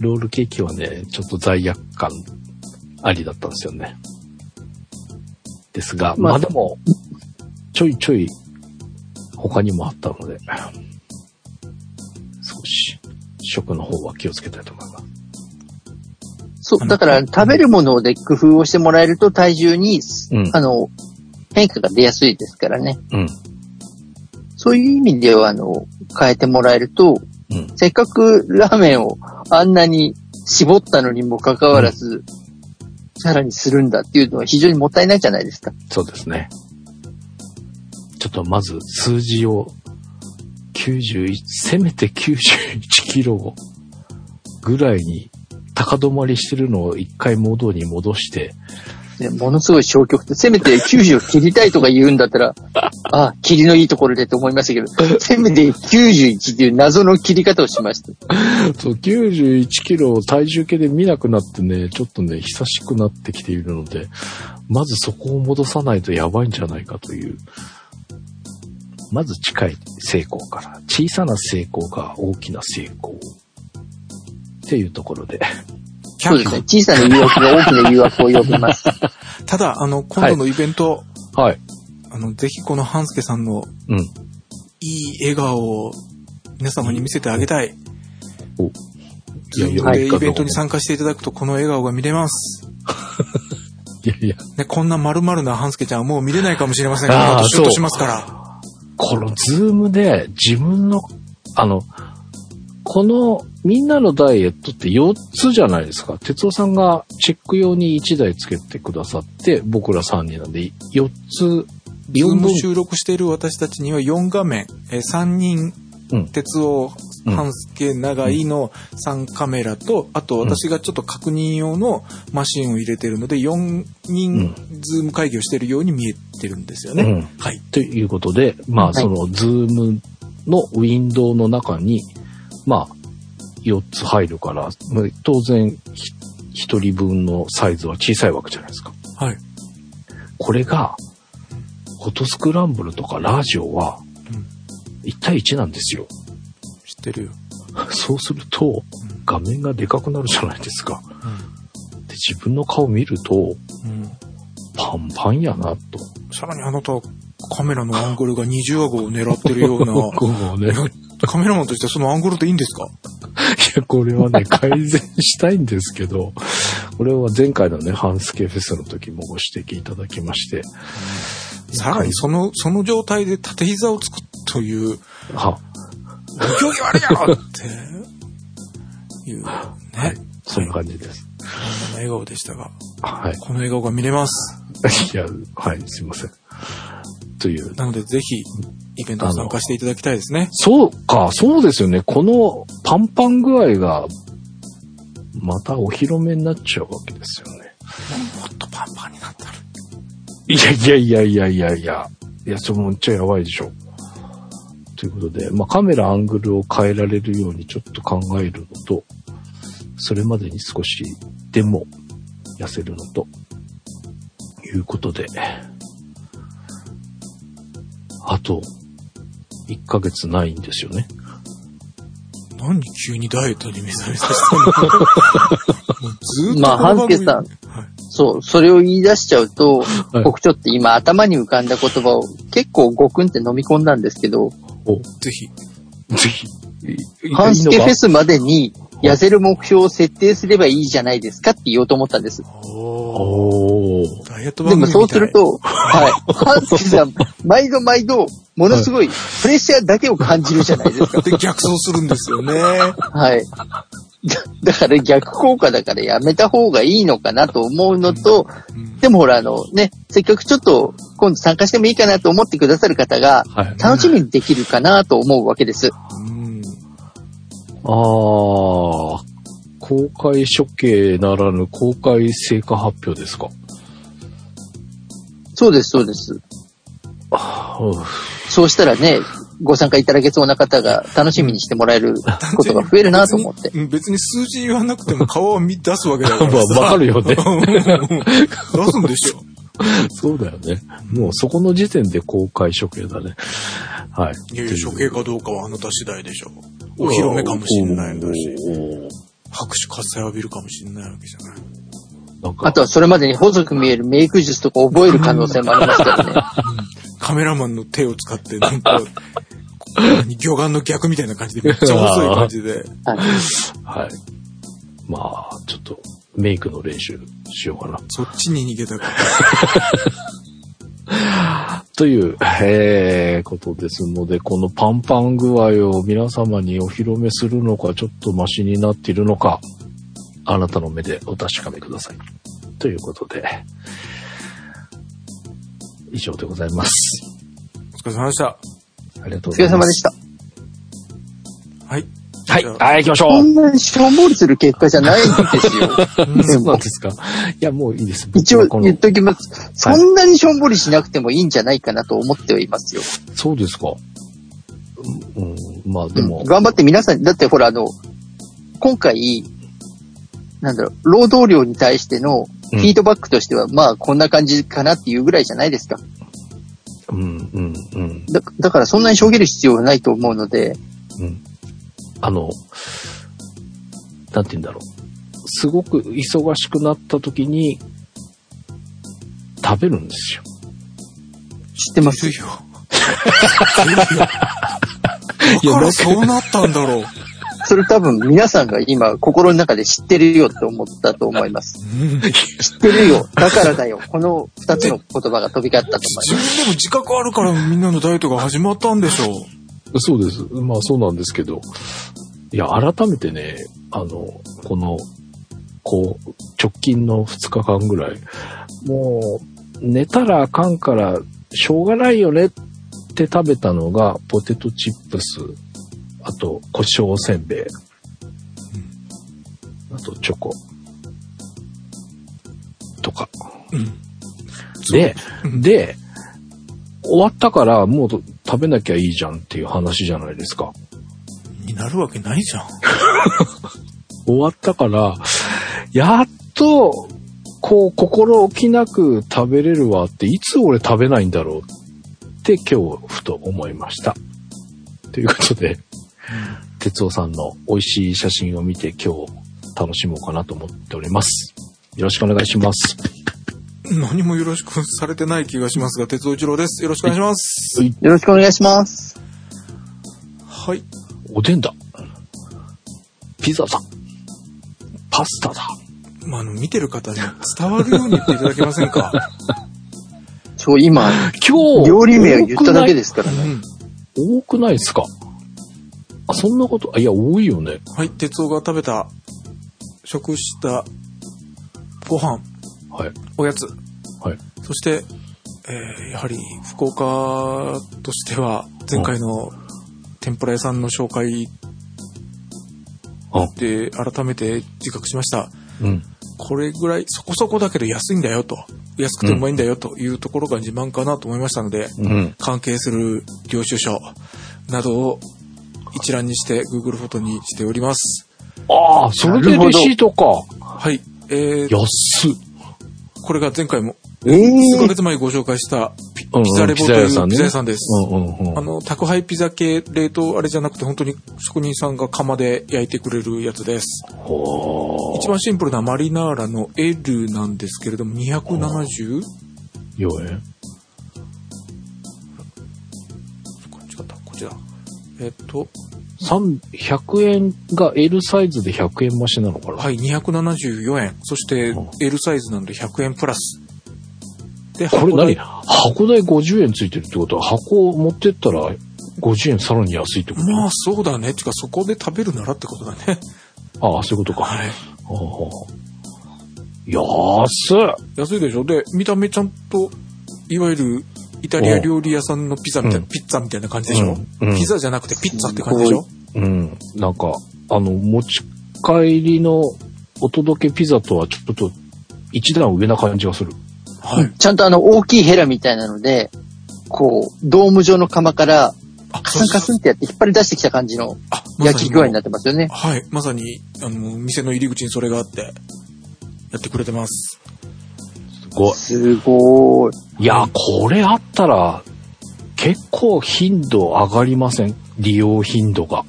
[0.00, 2.10] ロールケーキはね、ちょっと罪悪感
[3.02, 3.96] ありだったんですよね。
[5.72, 6.78] ですが、まあまあでも、
[7.72, 8.28] ちょいちょい
[9.36, 10.38] 他にもあったので、
[12.42, 12.98] 少し
[13.40, 15.04] 食の方は気をつけたいと思います。
[16.60, 20.00] そう、だから食べるもので工夫をしてもらえると体重に、
[20.32, 20.90] うんあの、
[21.54, 22.98] 変化が出やすいですからね。
[23.12, 23.28] うん。
[24.56, 25.86] そういう意味では、あの、
[26.18, 27.20] 変えてもらえると、
[27.50, 27.76] うん。
[27.76, 29.18] せっかくラーメンを
[29.50, 30.14] あんなに
[30.46, 32.24] 絞ったのにもかかわらず、
[33.18, 35.72] さらにするんだっていうのは非常にもったいないじゃないですか。
[35.90, 36.48] そうですね。
[38.18, 39.68] ちょっとまず数字を
[40.74, 43.54] 91、せめて91キロ
[44.62, 45.30] ぐらいに
[45.74, 48.52] 高止まりしてるのを一回元に戻して、
[49.18, 50.36] ね、ものすごい消極的。
[50.36, 52.54] せめて90を切りたいとか言うんだったら、
[53.12, 58.08] あ、切りのいいところでと思いましたけど、せめて91っていう謎の切り方をしました。
[58.78, 64.08] そう、91キロを体重計で見なくなってね、ちょっとね、久しくなってきているので、
[64.68, 67.36] まずそこを戻さないとやばいんじゃないかという。
[69.12, 73.18] まず近い成功から、小さな成功が大きな成功。
[74.66, 75.40] っていうところで。
[76.18, 76.62] そうですね。
[76.62, 78.84] 小さな誘惑が大きな誘惑を呼びます。
[79.46, 81.04] ただ、あの、今度のイベント、
[81.34, 81.60] はい。
[82.10, 83.98] あの、ぜひこの半助さんのうん。
[83.98, 84.04] い
[84.80, 85.92] い笑顔を
[86.58, 87.74] 皆様に見せてあげたい。
[88.58, 88.64] お。
[88.64, 92.68] いやいや、でイベントに参加していただくとこの笑顔が見れます。
[94.04, 98.46] いやいや、ね、こんな丸々な半助ちゃんはもう見れないかもしれませんが、シュッとしますから。
[98.96, 101.00] このズームで自分の、
[101.54, 101.82] あの、
[102.88, 106.18] このみんなのダイエットって4つじゃないですか。
[106.18, 111.64] 哲夫さんがチェック用に1台つけてくださって、僕ら3人なんで4つ、ズー
[112.14, 115.72] 4ム分、収録している私たちには4画面、えー3人、
[116.12, 116.28] うん。
[116.28, 116.92] 鉄を
[117.26, 118.70] うん半助長いの
[119.04, 127.02] 3カメラと、あと私がちょっと確認用のマシンを入れてるので、4人ズーム会議をしているように見えてるんですよね。
[127.02, 127.28] うん。
[127.40, 127.60] はい。
[127.72, 128.94] ということで、まあ、はい。
[128.94, 130.00] そのズーム
[130.46, 132.00] のウィンドウの中に、
[132.66, 132.96] まあ、
[133.62, 138.92] 4つ入るから、まあ当然、ひ1人分のサイズは小さいわけじゃないですか。
[139.16, 139.36] はい。
[140.38, 140.96] これが、
[142.02, 143.98] フォトスクランブルとかラジオは
[144.30, 144.46] うん、
[145.08, 146.06] 1対1なんですよ。
[146.84, 147.30] 知ってるよ。
[147.90, 148.82] そうすると、
[149.24, 151.02] 画面がでかくなるじゃないですか。
[152.06, 153.90] で、自分の顔見ると、うん。
[153.90, 154.10] うん。
[154.76, 155.98] パンパンやな、と。
[156.32, 157.02] さらにあなたは
[157.56, 159.94] カメラのアングルが20ワゴを狙ってるような、
[160.58, 160.90] ね、
[161.22, 162.86] カメラマンとしてそのアングルでいいんですか？
[162.86, 162.88] い
[163.76, 166.32] や、これはね、改善したいんですけど、
[166.96, 170.62] これは前回のね、ハンスケフェスの時もご指摘いただきまして、
[171.72, 174.98] さらにその、その状態で縦膝をつくという、
[175.34, 175.58] は、
[176.60, 177.36] 競技悪いやろっ
[179.24, 180.14] ていう、ね。
[180.44, 181.26] そんな感じです。
[181.38, 181.48] こん
[181.90, 182.70] な笑顔でしたが、
[183.02, 183.36] はい。
[183.38, 184.62] この笑顔が見れます。
[185.12, 186.30] いや、はい、すいません。
[187.38, 187.74] という。
[187.74, 188.42] なのでぜひ、
[188.96, 190.48] イベントに参加していただきたいですね。
[190.52, 192.02] そうか、そうですよね。
[192.04, 194.06] このパンパン具合が、
[195.40, 197.72] またお披露目になっちゃうわけですよね。
[198.40, 199.52] もっとパンパンになったら。
[200.48, 202.08] いやいやいやいやいやいや。
[202.46, 203.70] いや、ちょ、もうちょいやばいでしょ。
[204.96, 209.04] ということで、まあ、カメラアングルを変えられるようにちょっと考えるのと、
[209.98, 211.04] それまでに少し
[211.50, 211.84] でも
[212.58, 213.26] 痩せるのと、
[214.64, 215.26] いうことで、
[218.24, 218.62] あと、
[219.68, 221.06] 1ヶ月ないんですよね。
[222.58, 226.16] 何急にダイエットに目覚めさせたの？
[226.20, 227.46] ずーっとまあ、半助さん、はい
[228.16, 234.50] そう、それを言い出しちゃうと、はい僕ちょっと今頭に浮かんだ言葉を結構ごくんって飲み込んだんですけど、
[234.86, 235.48] お、ぜひ。
[236.16, 236.46] ぜひ。
[237.28, 238.06] い半助フェス。
[238.06, 242.42] スまでに痩せる目標を設定すればいいじゃないですかって言おうと思ったんです。
[242.64, 244.28] おー。
[244.28, 246.12] ダイエットでも番組みたいそうすると、はい。
[246.32, 247.12] 半助さん、
[247.44, 248.26] 毎度毎度、
[248.56, 251.20] ものすごいプレッシャーだけを感じるじゃないですか。
[251.20, 252.54] で、逆走するんですよね。
[252.54, 253.44] はい。
[253.44, 263.76] だだから逆効果だからやめた方がいいのかなと思うのと、うんでもほらあのね、せっかくちょっと今度参加してもいいかなと思ってくださる方がはい。
[263.78, 265.90] 楽しみにできるかなと思うわけです。
[266.18, 266.62] うん
[267.84, 269.22] あー、
[269.78, 273.48] 公開処刑ならぬ公開成果発表ですか？
[275.54, 276.40] そうです、そうです。
[278.48, 279.20] そうしたらね、
[279.62, 282.14] ご参加いただけそうな方が楽しみにしてもらえる
[282.56, 283.70] ことが増えるなと思って。
[283.70, 286.74] うん別に数字言わなくても顔は見出すわけだか まらさ。
[286.76, 287.36] あ、わかるよね。
[287.38, 289.42] うん出すんでしょ。
[290.10, 290.80] そうだよね。
[291.12, 293.36] もうそこの時点で公開処刑だね。
[294.10, 294.54] はい。
[294.54, 296.50] いやいや、処刑かどうかはあなた次第でしょ。
[296.98, 298.56] お披露目かもしれないんだし、
[299.50, 301.58] 拍手喝采浴びるかもしれないわけじゃない。
[302.62, 306.32] あとはそれまでに細く見えるメイク術とか覚える可能性もありますからね。
[307.26, 309.00] カメラマンの手を使って、なんか、
[309.96, 312.84] 何魚眼の逆みたいな感じで、めっちゃ細い感じで。
[313.04, 313.18] はい
[313.84, 314.10] はい。
[315.08, 316.00] まあ、ちょっと
[316.36, 317.18] メイクの練習
[317.50, 317.98] しようかな。
[318.10, 319.08] そっちに逃げたか
[321.08, 321.84] ら。
[321.96, 329.60] という、えー、ことですので、このパンパン具合を皆様にお披露目するのか、ちょっとマシになっているのか、
[330.44, 332.16] あなたの目でお確かめください。
[332.78, 333.42] ということで、
[336.12, 336.90] 以上でございます。
[337.94, 338.58] お疲れ様でした。
[339.22, 339.86] ありがとお疲れうございます。
[339.86, 340.12] 様でした。
[341.88, 342.06] はい。
[342.48, 345.90] はい、はい、行きましょこうんなにしょんぼりする結果じゃないんですよ。
[346.46, 347.08] そうなんですか。
[347.08, 347.12] い
[347.58, 348.28] や、もういいです。
[348.34, 349.70] 一応言っときます。
[349.74, 353.02] そんなにしょんぼりしなくてもいいんじゃないかなと思ってはいますよ。
[353.34, 353.94] そうですか。
[355.36, 357.88] うん、うんまあでも、頑張って皆さん、だってほらあの、
[358.78, 359.44] 今回、
[360.60, 365.96] なんだろう、労働量に対してのフィードバックとしては、まあこんな感じかなっていうぐらいじゃないですか。
[367.08, 368.26] うん、うん、うん。
[368.26, 370.76] だだからそんなにしょげる必要はないと思うので、
[371.20, 371.42] うん
[372.20, 372.50] あの、
[374.32, 374.82] なんて言うんだろう。
[375.48, 377.78] すごく忙しくなった時に、
[379.64, 380.42] 食べるんですよ。
[381.76, 382.26] 知ってます？
[382.26, 382.32] よ。
[382.32, 382.46] いるよ。
[385.64, 387.04] だからそうなったんだろう。
[387.66, 391.78] それ多分皆さんが今心の中で知ってるよって思ったと思います。
[391.80, 393.28] うん知ってるよ。
[393.34, 394.00] だからだよ。
[394.08, 396.56] この二つの言葉が飛び交ったと自思います。
[396.56, 399.32] 分でも自覚あるからみんなのダイエットが始まったんでしょ
[399.94, 400.00] う。
[400.00, 400.42] そうです。
[400.52, 401.60] まあそうなんですけど。
[402.52, 403.56] いや、改めてね、
[403.90, 404.98] あの、この、
[405.82, 406.30] こう、
[406.62, 408.16] 直近の2日間ぐらい、
[408.86, 409.40] も
[409.82, 411.18] う、寝たらあかんから、
[411.52, 412.50] しょうがないよねっ
[413.14, 415.40] て食べたのが、ポテトチップス、
[416.26, 417.64] あと、胡椒せんべい、
[419.94, 420.52] あと、チョコ、
[423.00, 423.28] とか。
[423.70, 423.94] うん。
[424.90, 425.14] で、
[425.44, 425.94] うんで、
[427.04, 430.72] 終わったからもう食べなきゃいいじゃんっていう話じゃないですか。
[431.64, 432.66] になるわけないじゃん。
[434.26, 435.16] 終わったから、
[435.92, 437.08] やっと、
[437.60, 444.16] こう、心置きなく食べれるわって、いつ俺食べないんだろうって今日、ふと思いました。
[445.12, 445.78] ということで、
[446.78, 449.26] 哲夫さんの美味しい写真を見て今日
[449.78, 451.54] 楽しもうかなと思っております。
[451.96, 452.96] よろしくお願いします。
[453.90, 456.82] 何もよろしくされてない気がしますが、鉄道一郎です。
[456.82, 457.82] よろしくお願いします。
[457.84, 459.20] よろしくお願いします。
[460.46, 460.82] はい。
[461.32, 461.72] おでんだ。
[463.40, 463.80] ピザだ。
[465.10, 465.68] パスタだ。
[466.26, 467.18] まあ、あの、見てる方に
[467.56, 469.30] 伝わるように言っていただけませんか。
[470.56, 471.08] そう、今、
[471.48, 473.38] 今日、料理名を言っただけですからね。
[474.16, 474.38] うん。
[474.38, 475.04] 多くないですか？
[476.28, 477.80] あ、そんなこと、あいや、多いよね。
[477.96, 479.08] はい、鉄夫が食べた、
[480.04, 480.84] 食した、
[482.08, 482.40] ご飯、
[482.90, 483.12] はい。
[483.36, 483.66] おやつ、
[484.22, 484.38] はい。
[484.62, 485.04] そして、
[485.68, 489.50] えーやはり福岡としては前回の
[490.20, 491.48] 天ぷら屋さんの紹介
[493.32, 495.50] あで改めて自覚しました。
[495.82, 496.02] うん。
[496.38, 498.56] これぐらいそこそこだけど安いんだよと、
[498.96, 502.34] 安くてうまいんだよというところが自慢かなと思いましたので、うん。
[502.38, 503.98] 関係する領収書、
[504.70, 505.20] などを
[505.96, 508.28] 一覧にして Google フォトにしております。
[508.68, 510.26] ああ、それでレシートか。
[510.60, 511.00] はい。
[511.28, 512.46] えー、安っ。
[513.22, 517.86] これが前回もええ数ヶ月前にご紹介したピうんうんピザレボというピザ屋さんです。
[518.10, 518.58] うんうんうん。
[518.58, 524.04] あの、宅配ピザ系冷凍あれじゃなくて本当に職人さんが窯で焼いてくれるやつです。
[525.16, 529.22] 一番シンプルなマリナーラの L なんですけれども 270?
[529.98, 530.42] 4円
[533.70, 533.78] こ
[534.32, 534.65] っちだ。
[535.18, 535.68] えっと、
[536.20, 539.78] 三100円が L サイズで100円増しなのかな？
[539.78, 541.14] はい、274円。
[541.22, 543.62] そしてうん L サイズなんで100円プラス。
[544.78, 545.34] で、これ何？
[545.34, 548.74] 箱代50円ついてるってことは箱を持ってったら
[549.20, 550.46] 50円さらに安いってこと？
[550.46, 551.32] まあそうだね。
[551.32, 553.18] てかそこで食べるならってことだね。
[553.80, 554.44] ああ、そういうことか。
[554.44, 554.68] はい。
[554.68, 555.66] はあ
[556.86, 558.64] 安っ安いでしょ？
[558.64, 559.90] で、見た目ちゃんと、
[560.48, 561.04] いわゆる
[561.46, 566.06] イタリア料理屋さんのピザみたいな、うんピッツァみたいな感じでしょ、うんうんピザじゃなくてピッツァって感じでしょ？
[566.34, 566.78] うん。
[566.96, 567.32] なんか、
[567.70, 568.42] あの、持ち
[568.84, 569.62] 帰りの
[570.20, 571.70] お届けピザとはちょっと
[572.32, 573.52] 一段上な感じがする。
[574.02, 574.32] はい。
[574.38, 576.30] ちゃんとあの、大きいヘラみたいなので、
[576.88, 578.74] こう、ドーム状の釜から、
[579.12, 581.16] あ、カスンカスンってやって引っ張り出してきた感じの
[581.58, 582.68] 焼き具合になっってますよね。
[582.70, 583.04] はい。
[583.10, 585.48] まさに、あの、店の入り口にそれがあって、や
[586.58, 587.40] ってくれてます。
[588.56, 588.74] すごい。
[588.74, 590.22] すごーい。
[590.24, 591.82] いや、これあったら、
[592.56, 594.74] 結構頻度上がりません？
[594.98, 596.04] 利用頻度が。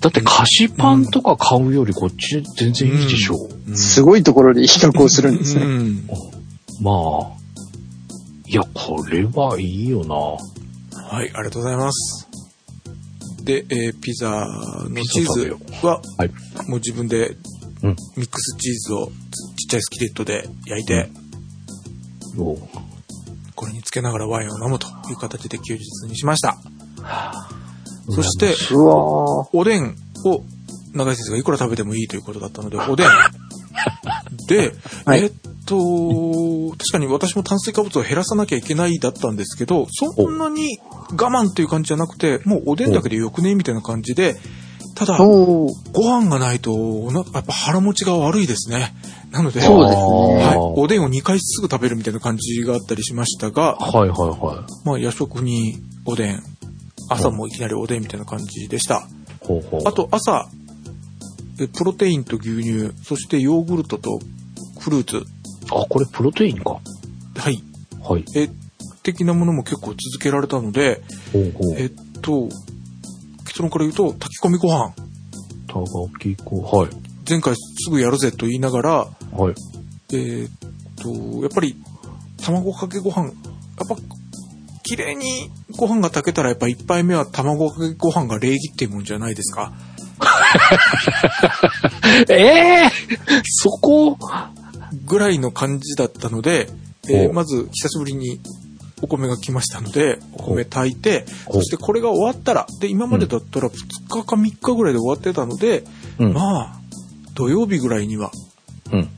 [0.00, 3.70] だって菓子パンとか買うよりこっち全然いいでしょう。
[3.70, 5.64] うんすごいところで比較をするんですね。
[5.64, 6.08] うん。
[6.80, 7.40] まあ。
[8.46, 10.14] いや、これはいいよな。
[10.14, 12.26] はい、ありがとうございます。
[13.44, 14.46] で、えーピザ
[14.88, 15.56] のピチーズ
[15.86, 16.30] は、はい。
[16.66, 17.36] もう自分で
[17.82, 19.12] うんミックスチーズを
[19.70, 21.08] ちゃいスキレットで焼いて、
[22.36, 22.58] おう。
[23.54, 26.58] これにつけながらワインを飲むという形で休日にしました。
[28.08, 29.94] そして、おでん
[30.24, 30.42] を
[30.92, 33.08] 長井先生がいくら食べてもいいということだったので、 おでん。
[34.48, 35.22] で、はい。
[35.24, 35.32] えっ
[35.66, 40.80] と、確かに私も炭水化物を減らさなきゃいけないだったんですけど、そんなに
[41.12, 43.54] 我慢っていう感じじゃなくて、もうおでんだけでよくね？
[43.54, 44.36] みたいな感じで、
[45.00, 48.92] ただ、ご飯がないと、やっぱ腹持ちが悪いですね。
[49.30, 56.42] なので、そうですねはい、おでんを2回すぐ食べるみたいな感じがあったりしましたが、はいはいはまあ夜食におでん、
[57.08, 59.08] 朝もいきなりおでんみたいな感じでした。
[59.42, 59.46] い。
[59.46, 59.80] ほうほう。
[59.86, 60.50] あと朝、
[61.58, 64.18] えプロテインと牛乳、そしてヨーグルトと
[64.80, 65.24] フルーツ、
[65.72, 66.72] あ、これプロテインか。
[67.36, 67.62] はい、
[68.02, 68.24] はい。
[68.36, 68.50] え、
[69.02, 71.00] 的なものも結構続けられたので、
[71.32, 71.78] ほうほう。
[71.78, 72.50] えっと、
[73.60, 74.92] 結論から言うと、炊き込みご飯、
[75.66, 75.84] たが
[76.18, 76.90] きこ、はい。
[77.28, 78.90] 前回すぐやるぜと言いながら、
[79.32, 79.54] はい。
[80.12, 80.50] えーっ
[80.96, 81.08] と、
[81.42, 81.76] やっぱり、
[82.42, 83.32] 卵かけご飯、やっ
[83.88, 83.96] ぱ、
[84.82, 89.72] 綺麗にご飯が炊けたらやっぱ一杯目は卵かけご飯が礼儀っていうもんじゃないですか？
[92.28, 92.90] ええ
[93.44, 94.16] そこ？
[95.06, 96.68] ぐらいの感じだったので、
[97.08, 98.40] えーおまず久しぶりに
[99.02, 103.72] お米が来ましたので、お米炊いて、おそしてこれが終わったら、で、今までだったら2
[104.08, 105.84] 日か3日ぐらいで終わってたので、
[106.18, 106.32] うん。
[106.32, 106.80] まあ、
[107.34, 108.30] 土曜日ぐらいには
[108.92, 109.08] うん。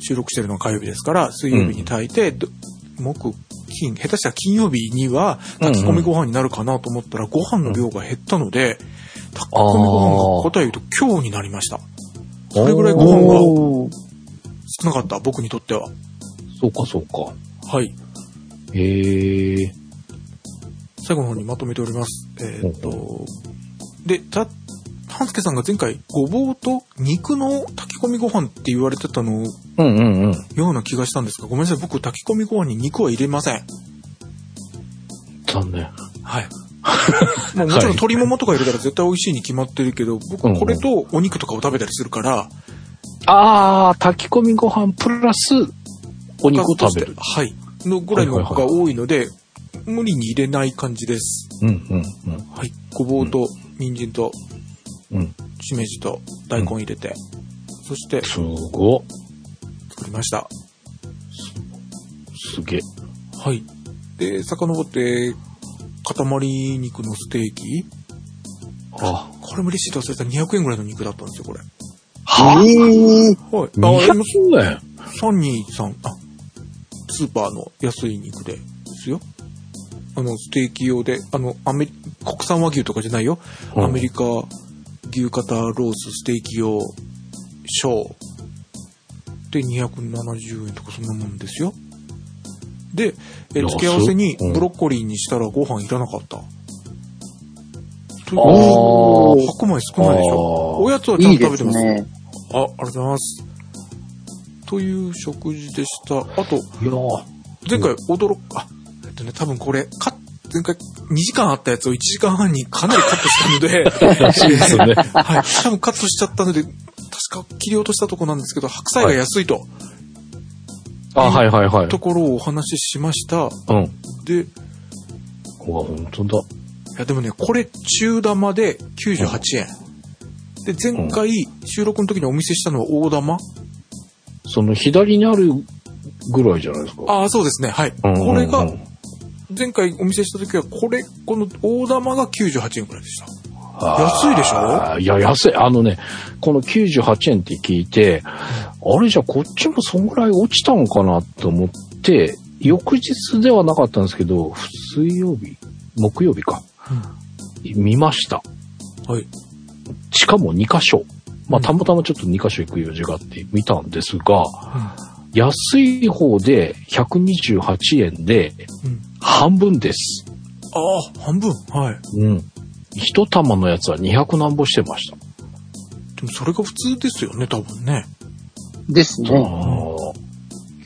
[0.00, 2.48] 収録してるのは火曜日ですから、水曜日に炊いて、ど
[2.98, 3.34] 木、
[3.68, 8.78] 金、下手したら金曜日には炊き込みご飯になるかなと思ったら、ご飯の量が減ったので、
[9.34, 11.80] 炊き込みご飯が答え言うと今日になりました。
[12.50, 13.38] それぐらいご飯が
[14.80, 15.88] 少なかった、僕にとっては。
[16.60, 17.34] そうかそうか。
[17.70, 17.94] はい。
[18.76, 19.72] へえ。
[20.98, 22.28] 最後の方にまとめております。
[22.40, 23.24] えーっと、
[24.04, 24.48] で、た、
[25.08, 29.46] 半助さんが前回、ごぼうと肉の炊き込みご飯って言われてたのうん
[29.78, 30.32] うんうん。
[30.56, 33.64] ような気がしたんですが、ごめんなさい、僕炊き込みご飯に肉は入れません。
[35.46, 35.88] 残念。
[36.22, 36.48] はい。
[37.56, 42.48] まあもちろん鶏ももとか入れたら絶対美味しいに決まってるけど、僕これとお肉とかを食べたりするから、
[43.26, 45.54] ああ、炊き込みご飯プラス
[46.42, 47.14] お肉を食べる。
[47.18, 47.54] はい。
[47.84, 49.28] のぐらいのが多いので、
[49.84, 51.48] 無理に入れない感じです。
[51.62, 52.02] うんうん
[52.50, 52.72] はい。
[52.94, 53.46] ごぼうと
[53.78, 54.32] 人参と
[55.10, 55.20] うん。
[55.20, 55.34] うん。
[55.60, 57.14] しめじと大根入れて、
[57.86, 59.02] そしてすごっ。
[59.90, 60.48] 作りました。
[62.54, 62.80] すげえ。
[63.38, 63.62] はい。
[64.18, 65.34] で、遡って、
[66.04, 66.48] 塊
[66.78, 67.84] 肉のステーキ
[68.92, 71.60] あ、これもレシート忘れた200円ぐらいの肉だったんですよ、これ。
[72.24, 73.68] はえーはい。
[73.68, 74.80] あ、でも200円
[75.20, 76.10] 323、あ、
[77.16, 78.60] スーパーの安い肉でで
[79.02, 79.20] すよ。
[80.16, 81.92] あの、ステーキ用で、あの、アメリ、
[82.24, 83.38] 国産和牛とかじゃないよ。
[83.74, 84.24] うんアメリカ
[85.10, 86.80] 牛肩ロースステーキ用
[87.66, 88.16] 小
[89.50, 91.72] で270円とかそんなもんですよ。
[92.92, 93.14] で、
[93.54, 96.38] え安っ付け合わせにうんブロッコリーにしたらご飯いらなかった。
[98.26, 100.82] というおー白米少ないでしょ。
[100.82, 101.78] おやつはちゃんいいでと食べてます。
[101.78, 102.06] すね。
[102.52, 103.55] あ、ありがとうございます。
[104.66, 106.20] という食事でした。
[106.20, 106.60] あと、
[107.68, 108.66] 前回驚く、あ、
[109.06, 110.14] えっとね、多分これ、か
[110.52, 114.94] 前回2時間あったやつを1時間半にかなりカットしたので。
[115.12, 116.72] はい、多分カットしちゃったので、確
[117.30, 119.66] か切り落としたとこなんですけど、白菜が安いと、
[121.14, 121.88] あ、はいはいはい。
[121.88, 123.44] ところをお話ししました。
[123.44, 123.90] うん。
[124.24, 124.46] で、いう
[125.72, 126.42] わ、本当だ。
[126.98, 127.66] やでもね、これ
[128.00, 129.66] 中玉で98円。
[130.64, 131.30] で、前回
[131.64, 133.38] 収録の時にお見せしたのは大玉。
[134.46, 135.52] その左にある
[136.32, 137.02] ぐらいじゃないですか。
[137.08, 137.68] ああ、そうですね。
[137.68, 137.92] はい。
[138.04, 138.72] うんうんうんこれが、
[139.56, 143.26] 前回お見せした時は、これ、この大玉が98円くらいでした。
[143.80, 144.98] 安いでしょ？
[144.98, 145.54] いや、安い。
[145.54, 145.98] あのね、
[146.40, 151.68] この98円って聞いて、あれじゃこっちもそんぐらい落ちたのかなと思っ
[152.02, 154.54] て、翌日ではなかったんですけど、
[154.94, 155.56] 水曜日、
[155.96, 156.62] 木曜日か。
[157.62, 158.42] 見ました。
[159.06, 159.26] はい。
[160.12, 161.04] しかも2箇所。
[161.48, 164.44] まあ、たまたまちょっと2箇所行く用事があって見たんですが、
[165.32, 168.52] 安い方で128円で
[168.84, 169.00] うん。
[169.20, 170.24] 半分です。
[170.72, 170.78] あ
[171.20, 171.98] あ、半分はい。
[172.18, 172.44] うん。
[172.94, 175.16] 一玉のやつは200何本してました。
[175.16, 178.06] でもそれが普通ですよね、多分ね。
[178.88, 179.30] ですね。
[179.30, 180.12] ああ、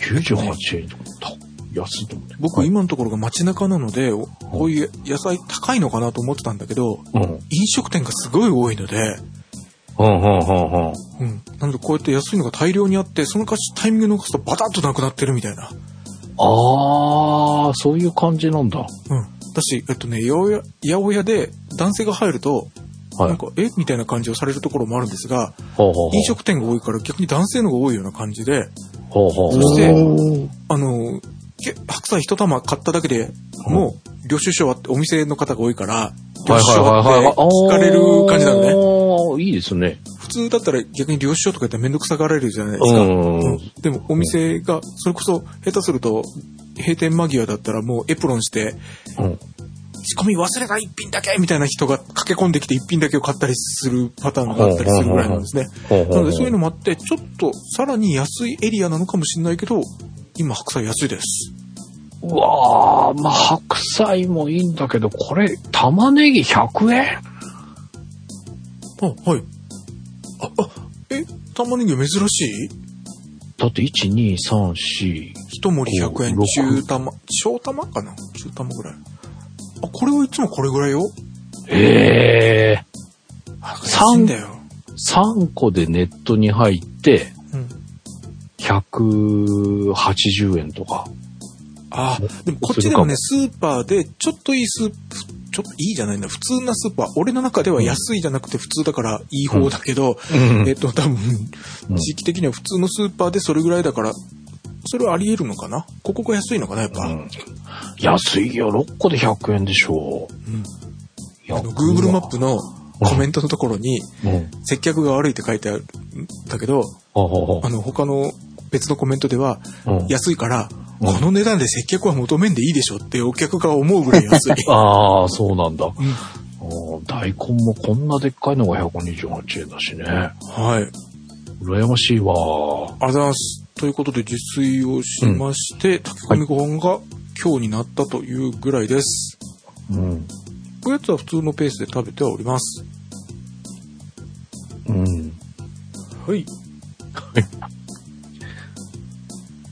[0.03, 1.33] 98円とか、た
[1.73, 2.35] 安いと思って。
[2.41, 7.23] 僕、今のところが街中なので、こういう野菜高いのかなと思ってたんだけど、うん。
[7.23, 9.17] 飲食店がすごい多いので、
[10.01, 10.31] うん、うん、うん、う
[10.79, 10.93] ん。
[11.21, 11.43] うん。
[11.59, 15.65] なのでこうやって安いのが大量にあって、そのかタイミング逃すとバタッとなくなってるみたいな。
[15.65, 15.69] あ
[17.69, 18.81] あ、そういう感じなんだ。
[18.81, 18.87] うん。
[19.53, 20.65] だし、えっとね、八百屋、八
[21.03, 22.69] 百屋で男性が入ると、
[23.19, 23.29] はい。
[23.29, 23.69] なんか、え？
[23.77, 28.71] みたいな感じをされるところもあるんですが、ほうほうほう飲食店が多いから逆に男性の方が多いような感じで、
[29.11, 29.89] ほうほうほうそして
[30.69, 31.27] あの、け
[31.87, 33.31] 白菜一玉買っただけで
[33.67, 36.13] もう、領収書はってお店の方が多いから、
[36.47, 39.37] 領収書はって聞かれる感じなのね。
[39.37, 39.43] ね。
[39.43, 39.99] いいですね。
[40.19, 43.01] 普通だったら逆に領収書とか言ったらめんどくさがられるじゃないですか。
[43.01, 46.23] うんうんでもお店が、それこそ下手すると、
[46.79, 48.75] 閉店間際だったらもうエプロンして、
[49.19, 49.39] うん。
[50.03, 55.67] 仕込み忘れた一品だけみたいな人が駆け込んできて一品だけを買ったりするパターンがあったりするぐらいなんですね。
[55.91, 59.83] なのでそういうのもあって、ちょっとさらに安いエリアなのかもしれないけど、
[60.41, 61.53] 今白菜安いです。
[62.23, 67.19] うわあ、まあ、白菜もいいんだけど、これ、玉ねぎ100円？
[69.03, 69.43] あ、はい。
[70.41, 70.69] あ、あ、
[71.11, 71.25] え、
[71.55, 72.69] 玉ねぎ珍しい？
[73.59, 78.15] だって、1、2、3、4、一盛り100円、六中玉、小玉かな？
[78.35, 78.95] 中玉ぐらい。
[79.83, 81.11] あ、これはいつもこれぐらいよ。
[81.69, 82.85] ええ
[83.61, 84.57] あ、三安いんだよ。
[85.09, 87.40] 3個でネットに入って、うん。
[88.61, 91.07] 180円とか。
[91.91, 94.97] あ、でもこっちでもね、スーパーで、ちょっといいスープ、
[95.53, 97.07] ちょっといいじゃないな、普通なスーパー。
[97.17, 100.69] 俺の中では安いじゃなくて普通だからいい方だけど、うん。
[100.69, 101.17] えっと、多分、
[101.91, 101.97] うん。
[101.97, 104.13] 地域的には普通のスーパーでそれぐらいだから、
[104.87, 105.85] それはあり得るのかな？
[106.03, 107.01] ここが安いのかな、やっぱ。
[107.01, 107.29] うん。
[107.99, 110.35] 安いよ、6個で100円でしょう。
[110.51, 111.59] うん。
[111.59, 112.59] あの、Google マップの
[113.01, 114.51] コメントのところに、うん。
[114.65, 115.87] 接客が悪いって書いてあるん
[116.49, 116.85] だけど、
[117.15, 118.33] あの、他の
[118.71, 124.53] 別のコメントでは、ううん安いから、うんこの値段で接客は求めんでいいでしょってお客が思うぐらい安い。
[124.69, 125.87] ああ、そうなんだ。
[125.87, 125.95] うん
[127.07, 130.05] 大根もこんなでっかいのが128円だしね。
[130.05, 130.33] は
[130.79, 131.65] い。
[131.65, 132.35] 羨ましいわ。
[132.35, 133.65] ありがとうございます。
[133.75, 137.01] ということで自炊をしまして、炊き込みご飯が
[137.43, 139.39] 今日になったというぐらいです。
[139.91, 140.27] うん。
[140.87, 142.85] おやつは普通のペースで食べてはおります。
[144.87, 145.33] うん。
[146.27, 146.45] はい。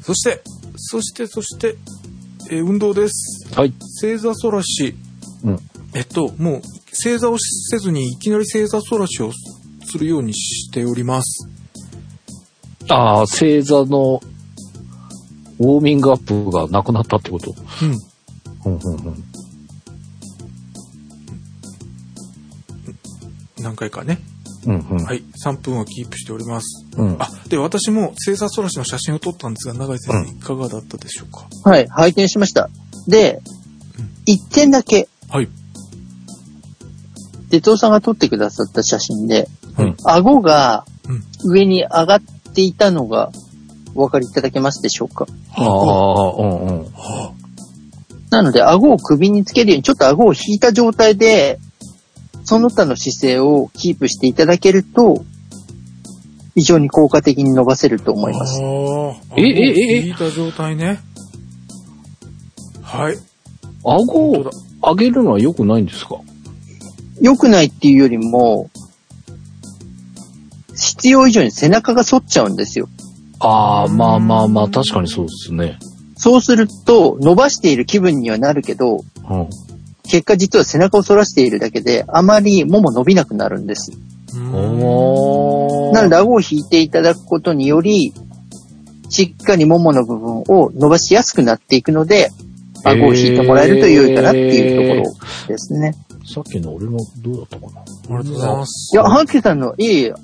[0.09, 0.43] そして、
[0.77, 1.77] そして、そして、
[2.51, 3.47] えー運動です。
[3.55, 3.75] はい。
[4.01, 4.95] 正座反らし。
[5.45, 5.59] うん
[5.93, 9.33] えっと、もう、正座をせずにいきなり正座反らしを
[9.85, 11.47] するようにしております。
[12.89, 14.23] ああ、星座の
[15.59, 17.55] ウォーミングアップがなくなったってこと？
[18.65, 18.73] うん。
[18.73, 19.25] うんうんうん。
[23.59, 24.21] 何回かね。
[24.67, 25.05] うんうん。
[25.05, 25.23] はい。
[25.45, 26.85] 3分はキープしております。
[26.97, 27.17] うん。
[27.19, 31.47] あ、で、私も正座反らしの写真を撮ったんですが、永井先生、いかがだったでしょうか？
[31.71, 32.69] はい、拝見しました。
[33.07, 33.41] で、
[34.27, 35.49] 一点だけ、はい。
[37.51, 39.49] 哲夫さんが撮ってくださった写真で、
[39.79, 42.21] うん顎がうん上に上がっ
[42.55, 43.31] ていたのが
[43.95, 45.27] お分かりいただけますでしょうか？
[45.55, 46.85] ああ、うんうん。
[46.93, 47.33] は
[48.31, 51.59] なので、顎を首につけるように、ちょっと顎を引いた状態で、
[52.49, 55.23] その他の姿勢をキープしていただけると、
[56.55, 58.63] 非常に効果的に伸ばせると思います。
[58.63, 58.65] え
[59.37, 60.99] えええ引いた状態ね。
[62.81, 63.19] はい。
[63.85, 64.51] 顎を。
[64.83, 66.21] 上げるのは良くないんですか？
[67.21, 68.71] 良くないっていうよりも、
[70.75, 72.89] 必要以上に背中が反っちゃうんですよ。
[73.41, 75.79] ああ、まあまあまあ、確かにそうですね。
[76.17, 79.49] そうすると、伸ばしている気分にはなるけど、うん。
[80.09, 83.93] 結果実は背中を反らしているだけで、あまりもも伸びなくなるんです。
[84.53, 85.95] おー。
[85.95, 88.13] なので、顎を引いていただくことにより、
[89.11, 92.31] しっかりももの部分を伸ばしやすくなっていくので、
[92.85, 95.95] 顎を引いてもらえると良いかなっていうところですね。
[96.27, 97.81] さっきの俺のどうだったかな？
[97.81, 98.95] ありがとうございます。
[98.95, 100.15] いや、半助さんの、いえいえ、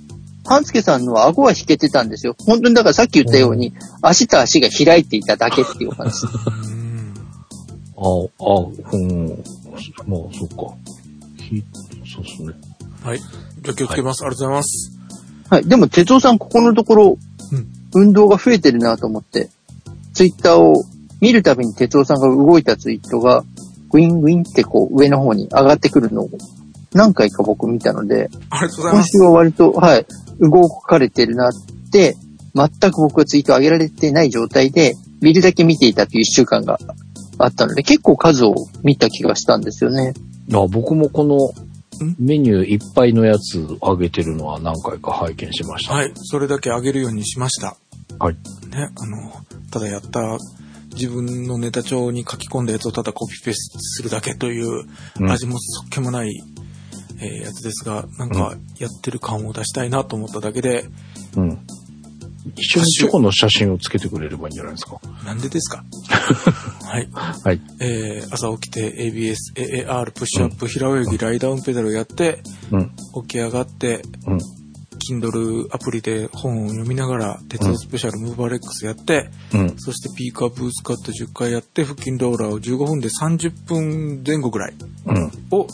[0.44, 2.36] 半助さんのは顎は引けてたんですよ。
[2.46, 3.72] 本当にだからさっき言ったように、
[4.02, 6.14] 足と足が開いていただけっていう感じ。
[6.26, 6.84] うん
[7.96, 8.06] ああ、
[8.92, 9.44] うん。
[10.06, 10.74] まあ、そっか。
[11.36, 11.62] ひ
[12.06, 12.52] そうっすね。
[13.02, 13.18] はい。
[13.18, 14.24] じゃあ気をつけます。
[14.24, 14.98] ありがとうございます。
[15.50, 15.68] はい。
[15.68, 17.18] でも、哲夫さん、ここのところ、
[17.52, 19.50] うん運動が増えてるなと思って、
[20.12, 20.84] ツイッターを
[21.20, 23.44] 見るたびに哲夫さんが動いたツイートが、
[23.90, 26.30] グイングインってこう、上の方に上がってくるのを、
[26.92, 29.16] 何回か僕見たので、ありがとうございます。
[29.16, 30.06] 今週は割と、はい、
[30.40, 31.52] 動かれてるなっ
[31.92, 32.16] て、
[32.54, 36.78] 全く僕はツイート上げられてない状態で、見るだけ見ていたという一週間が
[37.38, 40.14] あったので、結構数を見た気がしたんですよね。
[40.52, 42.16] あ僕もこのん？
[42.18, 45.94] メニューいっぱいのやつ上げてるのは何回か拝見しました。
[45.94, 46.12] はい。
[46.14, 47.76] それだけ上げるようにしました。
[48.18, 48.34] はい。
[48.34, 49.32] ね、あの、
[49.70, 50.38] ただやった、
[50.94, 54.86] 自分のネタ帳に書き込んだやつをただコピペするだけという、
[55.20, 56.30] うん味もそっけもない、
[57.20, 60.84] えーやつですが、なんかやってる感を出したいなと思っただけで、
[61.36, 61.58] うん。
[62.56, 65.00] 一緒にチョコの写真をつけてくれればいいんじゃないですか。
[65.24, 65.82] なんでですか？
[66.86, 67.08] はい。
[67.12, 67.60] はい。
[67.80, 69.36] えー朝起きて ABS、
[69.86, 72.90] AAR、プッシュアップ、平泳ぎ、ライダウンペダルをやって、うん。
[73.22, 74.38] 起き上がって、うん。
[75.10, 79.74] Kindle アプリで本を読みながら、鉄道スペシャルムーバーレックスやって、うん。
[79.78, 84.74] そしてピークアップブースカット10回やって、腹筋ローラーを15分で30分前後ぐらい
[85.06, 85.24] うん。
[85.50, 85.68] を1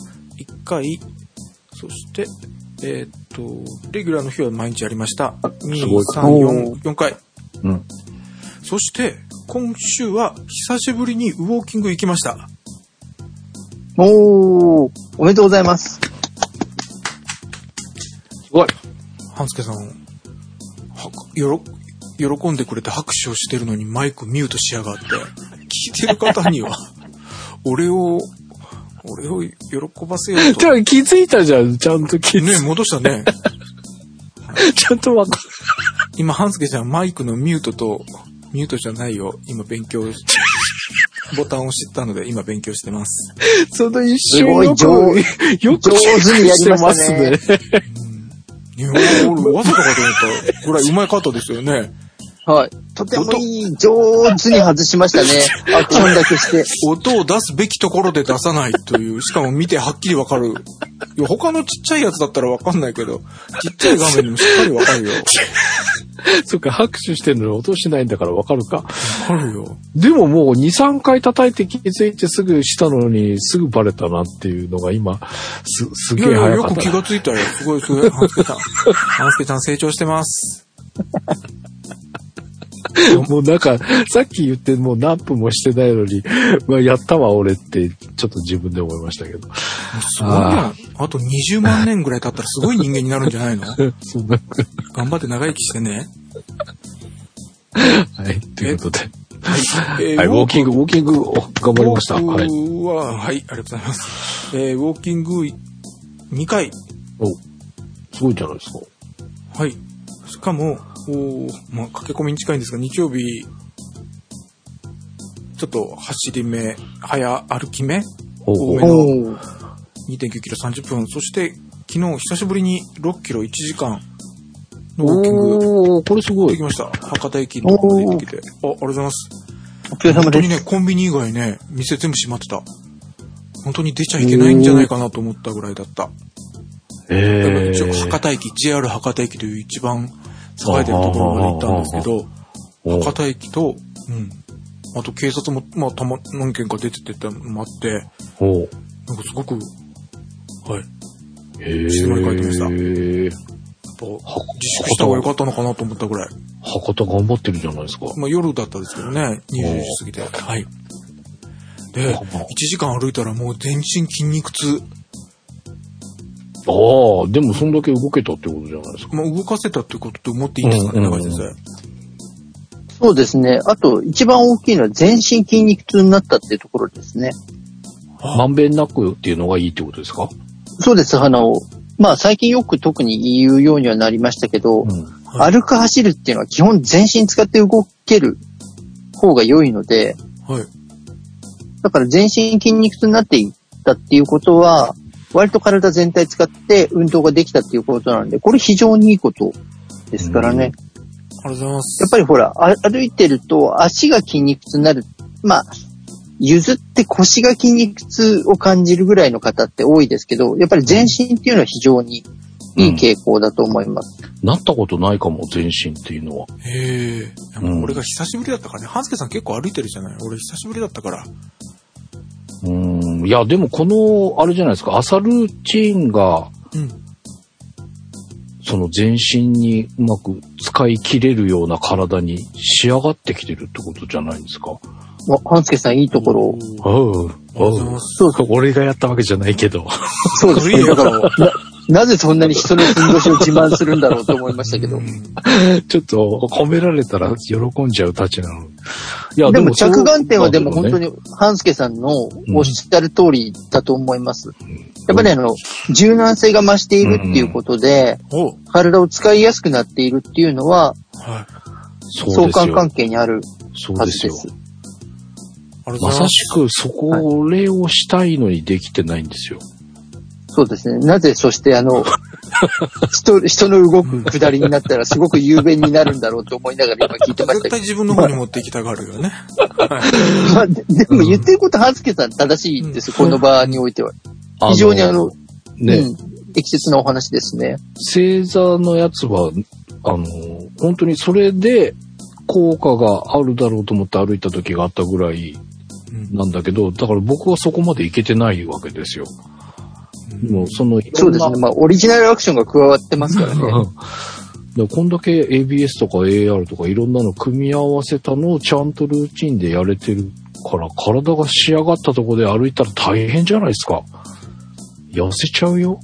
[0.65, 0.99] 回、
[1.73, 2.25] そして、
[2.83, 5.35] えーっと、レギュラーの日は毎日やりました。
[5.41, 7.15] 2、すごい3、4、4回。
[7.63, 7.83] うん。
[8.63, 9.15] そして、
[9.47, 12.47] 今週は久しぶりにウォーキング行きました。
[13.97, 15.99] おー、おめでとうございます。
[15.99, 16.01] す
[18.51, 18.67] ごい。
[19.35, 19.81] 半助さん、は
[21.35, 21.61] よろ、
[22.17, 26.77] 喜んでくれて拍手をしてるのにマイクミュートしやがって、聞いてる方には、
[27.63, 28.19] 俺を、
[29.03, 29.51] 俺を喜
[30.05, 31.77] ばせようじゃあ気づいたじゃん。
[31.77, 32.37] ちゃんと気と。
[32.39, 33.23] づいね、戻したね。
[34.75, 35.39] ちゃんとわか
[36.17, 38.05] 今、半助ちゃんマイクのミュートと、
[38.53, 39.39] ミュートじゃないよ。
[39.47, 40.17] 今勉強し、
[41.37, 43.33] ボタンを押したので今勉強してます。
[43.71, 45.15] その一すごいよく、上
[45.61, 47.81] よく上手にやりましたねしてますね。
[48.77, 50.13] いや、俺、わざとかと思っ
[50.61, 51.93] たぐらいうまい方ですよね。
[52.45, 52.69] はい。
[53.05, 55.77] とてもいい、上手に外しましたね。
[55.77, 56.63] アクションだけして。
[56.87, 60.49] 音を出すべきところで出さないという、しかも見てはっきりわかる。
[61.17, 63.21] いや、他のちっちゃいやつだったらわかんないけど、
[63.61, 65.11] ちっちゃい画面でもしっかりわかるよ。
[66.45, 68.77] そっか、拍手してるのに音しないんだからわかるか。
[68.77, 68.83] わ
[69.27, 69.77] かるよ。
[69.95, 75.19] でももう2、3回叩いて気づいてすぐしたのにすぐバレたなっていうのが今、
[75.65, 76.89] す、すげえいやいや、よく気。
[76.89, 77.37] がついたよ。
[77.37, 78.09] すごいすごい。
[78.09, 78.57] 半助ちゃん。
[78.93, 80.67] 半助ちゃん成長してます。
[83.29, 83.77] もうなんか、
[84.11, 86.23] さっき言ってもう何分もしてないのに、
[86.67, 89.47] まあやったわ俺って、ちょっと自分で思いましたけど。
[90.15, 90.75] すごいやん。
[90.97, 93.65] あと20万年ぐらい経ったらすごい人間になるんじゃないの？
[94.01, 94.39] そんな、
[94.93, 96.07] 頑張って長生きしてね。
[97.73, 99.09] はい、ということで。
[100.01, 102.15] えはい、ウォーキング、ウォーキング、お頑張りました。
[102.15, 102.47] はい。
[102.47, 104.01] 僕は、はい、ありがとうございます。
[104.53, 105.41] えーウォーキング
[106.31, 106.69] 2回。
[107.19, 107.25] お、
[108.15, 108.79] すごいじゃないですか。
[109.63, 109.75] はい。
[110.27, 110.77] しかも、
[111.07, 113.45] おーまあ、駆け込みに近いんですが、日曜日、
[115.57, 118.01] ちょっと走り目、早歩き目
[118.45, 119.61] お多めおのおー。
[120.09, 121.07] 2.9キロ30分。
[121.07, 121.53] そして、
[121.89, 124.01] 昨日久しぶりに6キロ1時間
[124.97, 126.63] のウォーキングおー、これすごいでき。
[126.63, 126.85] ました。
[126.89, 128.37] 博多駅のところまできて。
[128.37, 129.29] あ、ありがとうございます。
[129.91, 130.23] お疲れ様です。
[130.23, 132.63] 本当にね、コンビニ以外ね、店全部閉まってた。
[133.63, 136.09] 本当に出ちゃいけないんじゃないかなと思ったぐらいだった。
[137.09, 138.19] え一応博ー。
[138.19, 140.09] 多駅、JR 博多駅という一番
[140.69, 142.25] 栄えてるところまで行ったんですけど、
[142.83, 143.75] お博多駅と、
[144.09, 144.29] うん。
[144.95, 148.07] あと警察も、まあ、たま、何件か出ててたのもあって、
[148.39, 150.83] おなんかすごく、はい。
[151.59, 153.23] え静まり返ってましたー。
[153.25, 153.33] やっ
[153.99, 154.19] ぱ自
[154.77, 156.29] 粛した方が良かったのかなと思ったぐらい。
[156.63, 158.05] 博多頑張ってるじゃないですか。
[158.17, 160.21] まあ、夜だったんですけどね、20時過ぎて。
[160.21, 160.65] はい。
[161.93, 164.81] で、1時間歩いたらもう全身筋肉痛。
[166.67, 169.15] ああ、でもそんだけ動けたってことじゃないですか。
[169.15, 171.55] まあ、動かせたってことと思っていいんですかね、中井先生。
[172.99, 173.59] そうですね。
[173.65, 177.31] あと、一番大きいのは全身筋肉痛になったっていうところですね。
[178.21, 180.29] まんべんなくっていうのがいいってことですか？
[180.79, 181.17] そうです。
[181.17, 181.55] あの、
[181.97, 184.87] まあ最近よく特に言うようにはなりましたけど、うん。
[185.33, 188.37] 歩く走るっていうのは基本全身使って動ける
[189.15, 190.15] 方が良いので、
[190.47, 190.63] はい。
[191.81, 193.53] だから全身筋肉痛になっていっ
[193.83, 194.93] たっていうことは、
[195.33, 199.51] 割と体全体使って運動ができたっていうことなんで、これ非常にいいこと
[200.11, 200.65] ですからね。
[200.65, 202.01] ありがとうございます。
[202.03, 205.03] やっぱりほら、あ歩いてると足が筋肉痛になる。
[205.43, 205.63] まあ、
[206.39, 212.23] 譲って腰が筋肉痛を感じるぐらいの方って多いですけど、やっぱり全身っていうのは非常に
[212.77, 214.23] いい傾向だと思います。
[214.43, 216.47] なったことないかも、全身っていうのは。
[216.65, 217.33] へえ。
[217.83, 218.87] 俺が久しぶりだったからね。
[218.87, 221.25] 半助さん結構歩いてるじゃない俺久しぶりだったから。
[222.63, 223.10] うん。
[223.27, 226.89] いや、でもこの、あれじゃないですか、朝ルーチンが、うん。
[228.63, 234.79] その全身にうまく使い切れるような体に仕上がってきてるってことじゃないんですか。
[235.27, 236.59] わ半助さんいいところを。
[236.83, 238.15] おうありがとうございます。
[238.17, 239.85] そうか、俺がやったわけじゃないけど。
[240.39, 241.29] そうですだから、
[241.91, 244.99] な、なぜそんなに人のふんどしを自慢するんだろうと思いましたけどう。
[245.01, 245.05] ん
[245.87, 248.67] ちょっと褒められたら喜んじゃうたちなの。
[249.35, 251.07] いやでも着眼点はでも本当に。
[251.07, 252.09] に、半助さんの
[252.53, 254.51] おっしゃる通りだと思います。
[255.07, 255.55] やっぱりあの、
[255.89, 260.95] 柔軟性が増しているっていうことで、お体を使いやすくなっているっていうのは。
[262.27, 263.41] 相関関係にある。
[263.95, 264.47] はずです。
[265.85, 266.11] ま。
[266.11, 269.59] さしくそこれをしたいのにできてないんですよ。
[270.53, 270.99] そうですね。
[270.99, 272.03] なぜ、そしてあの、
[273.09, 277.69] 人、人の動く下りになったらすごく雄弁になるんだろうと思いながら今聞いてましたけど。
[277.69, 279.31] 絶対自分の方に持っていきたがるよね。
[279.57, 280.53] はい。
[280.53, 284.11] まあ、ででも言ってること、はずけさん正しいです、うんこの場においては。
[284.71, 285.31] 非常にあの、
[285.77, 286.15] ね、うん、
[286.53, 287.77] 適切なお話ですね。
[287.95, 289.51] 星座のやつは、
[290.03, 290.25] あの、
[290.79, 291.93] 本当にそれで
[292.45, 295.57] 効果があるだろうと思って歩いた時があったぐらい
[296.11, 299.25] うんなんだけど、だから僕はそこまでいけてないわけですよ。
[300.49, 301.59] もうその、そうですね。
[301.59, 303.61] まあ、オリジナルアクションが加わってますからね。
[304.75, 310.31] でこんだけ ABS とか AR とかいろんなの組み合わせたのをちゃんとルーチンでやれてる
[310.69, 314.01] から、体が仕上がったところで歩いたら大変じゃないですか。
[315.13, 315.99] 痩せちゃうよ？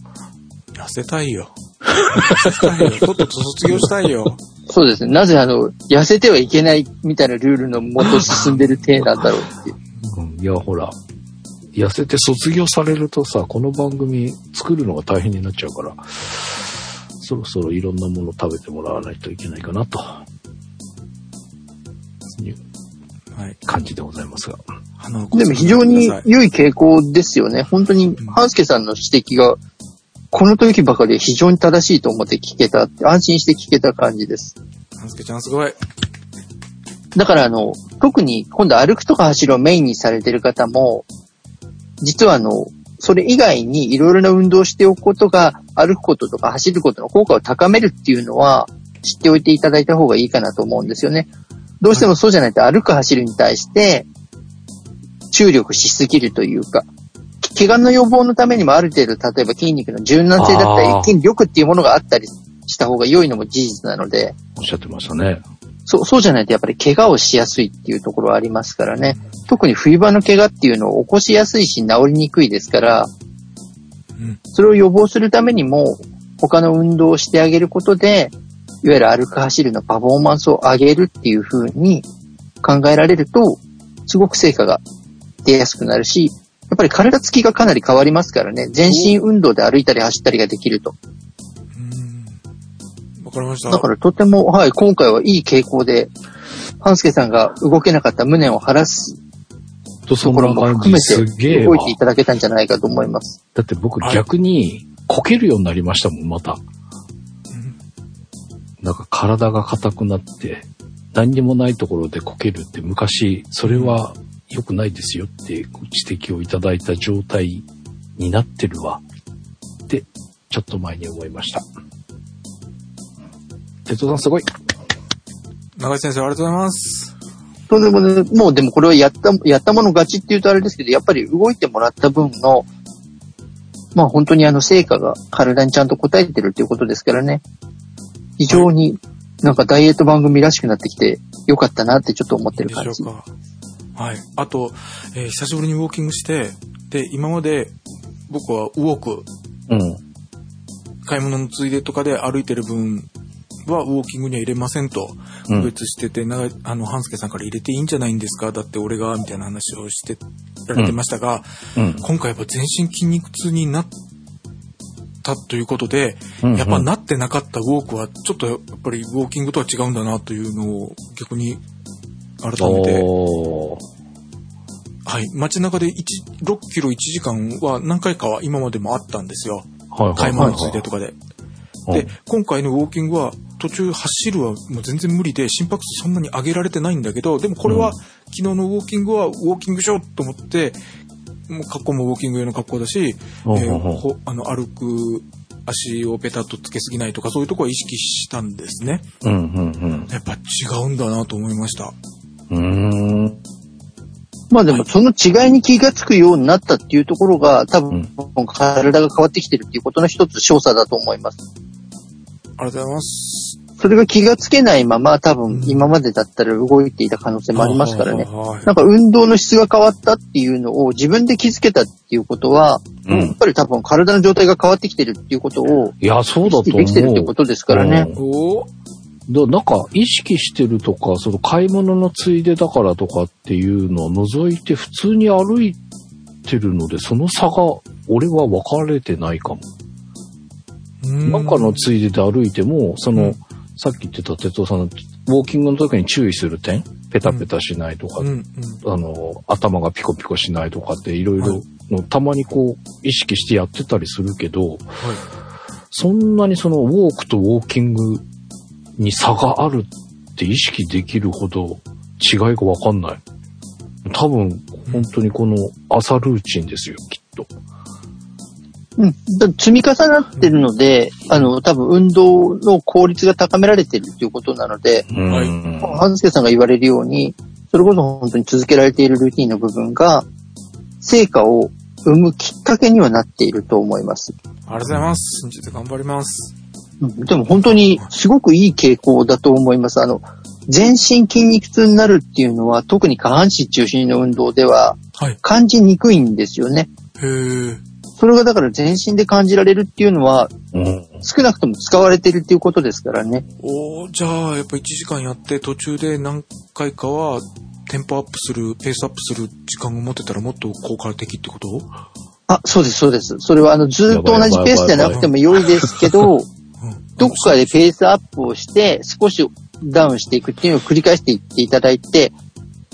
[0.74, 1.48] 痩せたいよ。
[1.82, 2.90] 痩せたいよ。
[3.00, 4.36] とっとと卒業したいよ。
[4.70, 5.14] そうですね。
[5.14, 9.76] なぜあの、痩せてはいけないみたいなルールのもと進んでる体なんだろうっていう。
[10.18, 10.90] うんいや、ほら、
[11.78, 15.96] 痩せて卒業されるとさ、この番組作るのが大変になっちゃうから、
[17.22, 20.00] そろそろいろんなもの食べてもらわないといけないかなと。
[22.44, 22.56] いう
[23.36, 23.58] はい。
[23.64, 24.58] 感じでございますが。
[25.34, 27.62] でも非常に良い傾向ですよね。
[27.62, 29.56] 本当に、半助さんの指摘が、
[30.32, 34.56] この時ばかり非常に正しいと思って聞けた、安心して聞けた感じです。
[34.98, 35.74] 半助ちゃんすごい。
[37.16, 41.06] だからあの、特に今度歩くとか走るをメインにされてる方も、
[42.02, 42.68] 実はあの、
[43.00, 48.68] それ以外にいろいろな運動をしておくことが、歩くこととか走ることの効果を高めるっていうのは、
[49.04, 51.28] 知っておいていただいた方がいいかなと思うんですよね。
[51.82, 54.06] どうしてもそうじゃないと歩く走るに対して、
[55.32, 56.84] 注力しすぎるというか、
[57.58, 65.42] 怪我の予防のためにもある程度、例えば筋肉の柔軟性だったり、筋力っていうものがあったりした方が良いのも事実なので、おっしゃってましたね。
[65.90, 69.16] そう、そうじゃないとやっぱり怪我をしやすいっていうところはありますからね。
[69.48, 73.06] 特に冬場の怪我っていうのを起こしやすいし治りにくいですから、
[74.20, 74.40] うん。
[74.44, 75.98] それを予防するためにも
[76.42, 78.30] 他の運動をしてあげることで、
[78.84, 82.04] いわゆる歩く走るのパフォーマンスを上げるっていう風に
[82.62, 83.58] 考えられると、
[84.08, 84.82] すごく成果が
[85.46, 86.26] 出やすくなるし、
[86.70, 88.68] やっぱり体つきがかなり変わりますからね。
[88.68, 90.96] 全身運動で歩いたり走ったりができると。
[93.38, 93.70] かりました。
[93.70, 96.10] だからとても、はい、今回はいい傾向で、
[96.80, 99.22] 半助さんが動けなかった無念を晴らす
[100.06, 103.46] と、ころも含めて動いていただけたんじゃないかと思います。
[103.54, 106.58] だって僕はい逆にこけるようになりましたもん、また。
[108.82, 110.62] なんか体が硬くなって、
[111.14, 114.14] 何にもないところでこけるって昔、それは
[114.50, 115.70] 良くないですよって指
[116.28, 117.64] 摘をいただいた状態
[118.18, 119.02] になってるわ。
[119.84, 120.04] って、
[120.50, 121.62] ちょっと前に思いました。
[123.88, 124.44] 哲夫さんすごい。
[125.78, 127.16] 長井先生ありがとうございます。
[127.70, 132.66] とんでもね、もうでもこれはやった、やったもの勝ちっていうとあれですけど、やっぱり動いてもらった分の、
[133.96, 137.42] まあ本当にあの成果が体にちゃんと応えてるっていうことですからね。
[138.38, 139.00] 非常に
[139.42, 143.12] なんかダイエット番組らしくなってきてよかったなってちょっと思ってる感じいいでしょ。
[143.12, 144.04] うか。
[144.04, 144.18] はい。
[144.36, 144.72] あと、
[145.16, 146.52] えー久しぶりにウォーキングして、
[146.90, 147.70] で、今まで
[148.30, 149.24] 僕はウォーク、
[149.70, 149.98] うん。
[151.06, 153.10] 買い物のついでとかで歩いてる分
[153.74, 155.10] はウォーキングには入れませんと、
[155.50, 155.62] うん。
[155.62, 158.52] 区別してて、なあの、半助さんから入れていいんじゃないんですか？
[158.52, 160.18] だって俺が、みたいな話をして
[160.68, 161.44] られてましたが、
[161.76, 161.94] うん。
[161.94, 166.58] 今回やっぱ全身筋肉痛になっったということで、うんうん。
[166.58, 171.58] やっぱなってなかったウォークは、ちょっとやっぱりウォーキングとは違うんだなというのを逆に
[172.40, 173.04] 改めて、
[175.06, 175.92] はい、街中で1
[176.44, 179.64] 6キロ1時間は何回かは今までもあったんですよ。
[179.90, 180.18] はいはい。
[180.18, 181.14] 買い物についてとかで。
[181.88, 187.94] うんで、今回のウォーキングは途中走るはもう全然無理で心拍数そんなに上げられてないんだけど、でもこれはうん
[188.28, 190.74] 昨日のウォーキングはウォーキングしようと思って、
[191.50, 193.16] もう格好もウォーキング用の格好だし、
[193.46, 195.24] うんえーあの歩く
[195.66, 199.02] 足をペタッとつけすぎないとかそういうところは意識したんですね。
[199.24, 200.38] うんうんやっぱ違
[200.86, 201.94] うんだなと思いました。
[202.52, 203.42] うん。
[204.50, 208.08] まあでもその違いに気がつくようになったっていうところが多分
[208.48, 211.38] 体が変わってきてるっていうことの一つ証左だと思います。
[212.58, 213.60] ありがとうございます。
[213.80, 218.24] それが気がつけないまま多分今までだったら動いていた可能性もありますからね。
[218.24, 226.78] はいなんか運動の質が変わったっていうのを自分で気づけたっていうことは、うんやっぱり多分体の状態が変わってきてるっていうことをいや、そうだと思う。
[226.78, 228.12] できてるってことですからね。
[229.30, 235.76] だなんか意識してるとか、その買い物のついでだからとかっていうのを除いて普通に歩い
[236.44, 237.52] てるので、その差が
[238.08, 239.62] 俺は分かれてないかも。
[241.04, 241.32] うん。
[241.32, 243.36] なんかのついでで歩いても、その、うん。
[243.76, 248.28] さっき言ってた哲夫さんのウォーキングの時に注意する点、ペタペタしないとか、うん。
[248.28, 248.44] うん。
[248.92, 251.62] あの、頭がピコピコしないとかっていろいはろ
[251.92, 254.80] の、たまにこう意識してやってたりするけど、はい。
[255.92, 258.20] そんなにそのウォークとウォーキング
[258.98, 259.86] に差がある
[260.32, 261.80] って意識できるほど
[262.22, 263.20] 違いがわかんない。
[264.14, 264.50] 多分、
[264.92, 265.56] 本当にこの
[265.90, 267.46] 朝ルーチンですよ、きっと。
[268.98, 269.12] うん。
[269.38, 277.36] だ積み重なってるので、あの、多分運動の効率が高められてるっていうことなので、はいうん半助さんが言われるように、
[277.70, 280.24] それこそ本当に続けられているルーティンの部分が、
[281.00, 281.70] 成果を
[282.04, 284.34] 生むきっかけにはなっていると思います。
[284.44, 285.42] ありがとうございます。
[285.42, 286.56] 信じて頑張ります。
[287.02, 290.02] うんでも本当にすごくいい傾向だと思います。
[290.02, 290.22] あの、
[290.68, 295.38] 全身筋肉痛になるっていうのは、特に下半身中心の運動でははい。
[295.42, 296.90] 感じにくいんですよね。
[297.20, 297.87] へー
[298.20, 303.46] それがだから全身で感じられるっていうのは、うん少なくとも使われてるっていうことですからね。
[303.62, 307.42] おーじゃあ、やっぱ1時間やって途中で何回かは
[307.90, 311.82] テンポアップする、ペースアップする時間を持ってたらもっと効果的ってこと？
[312.48, 313.36] あ、そうです、そうです。
[313.40, 316.42] それはあの、ずっと同じペースじゃなくても良いですけど、うん
[317.18, 319.44] どこかでペースアップをして、少し
[319.84, 322.32] ダウンしていくっていうのを繰り返していっていただいて、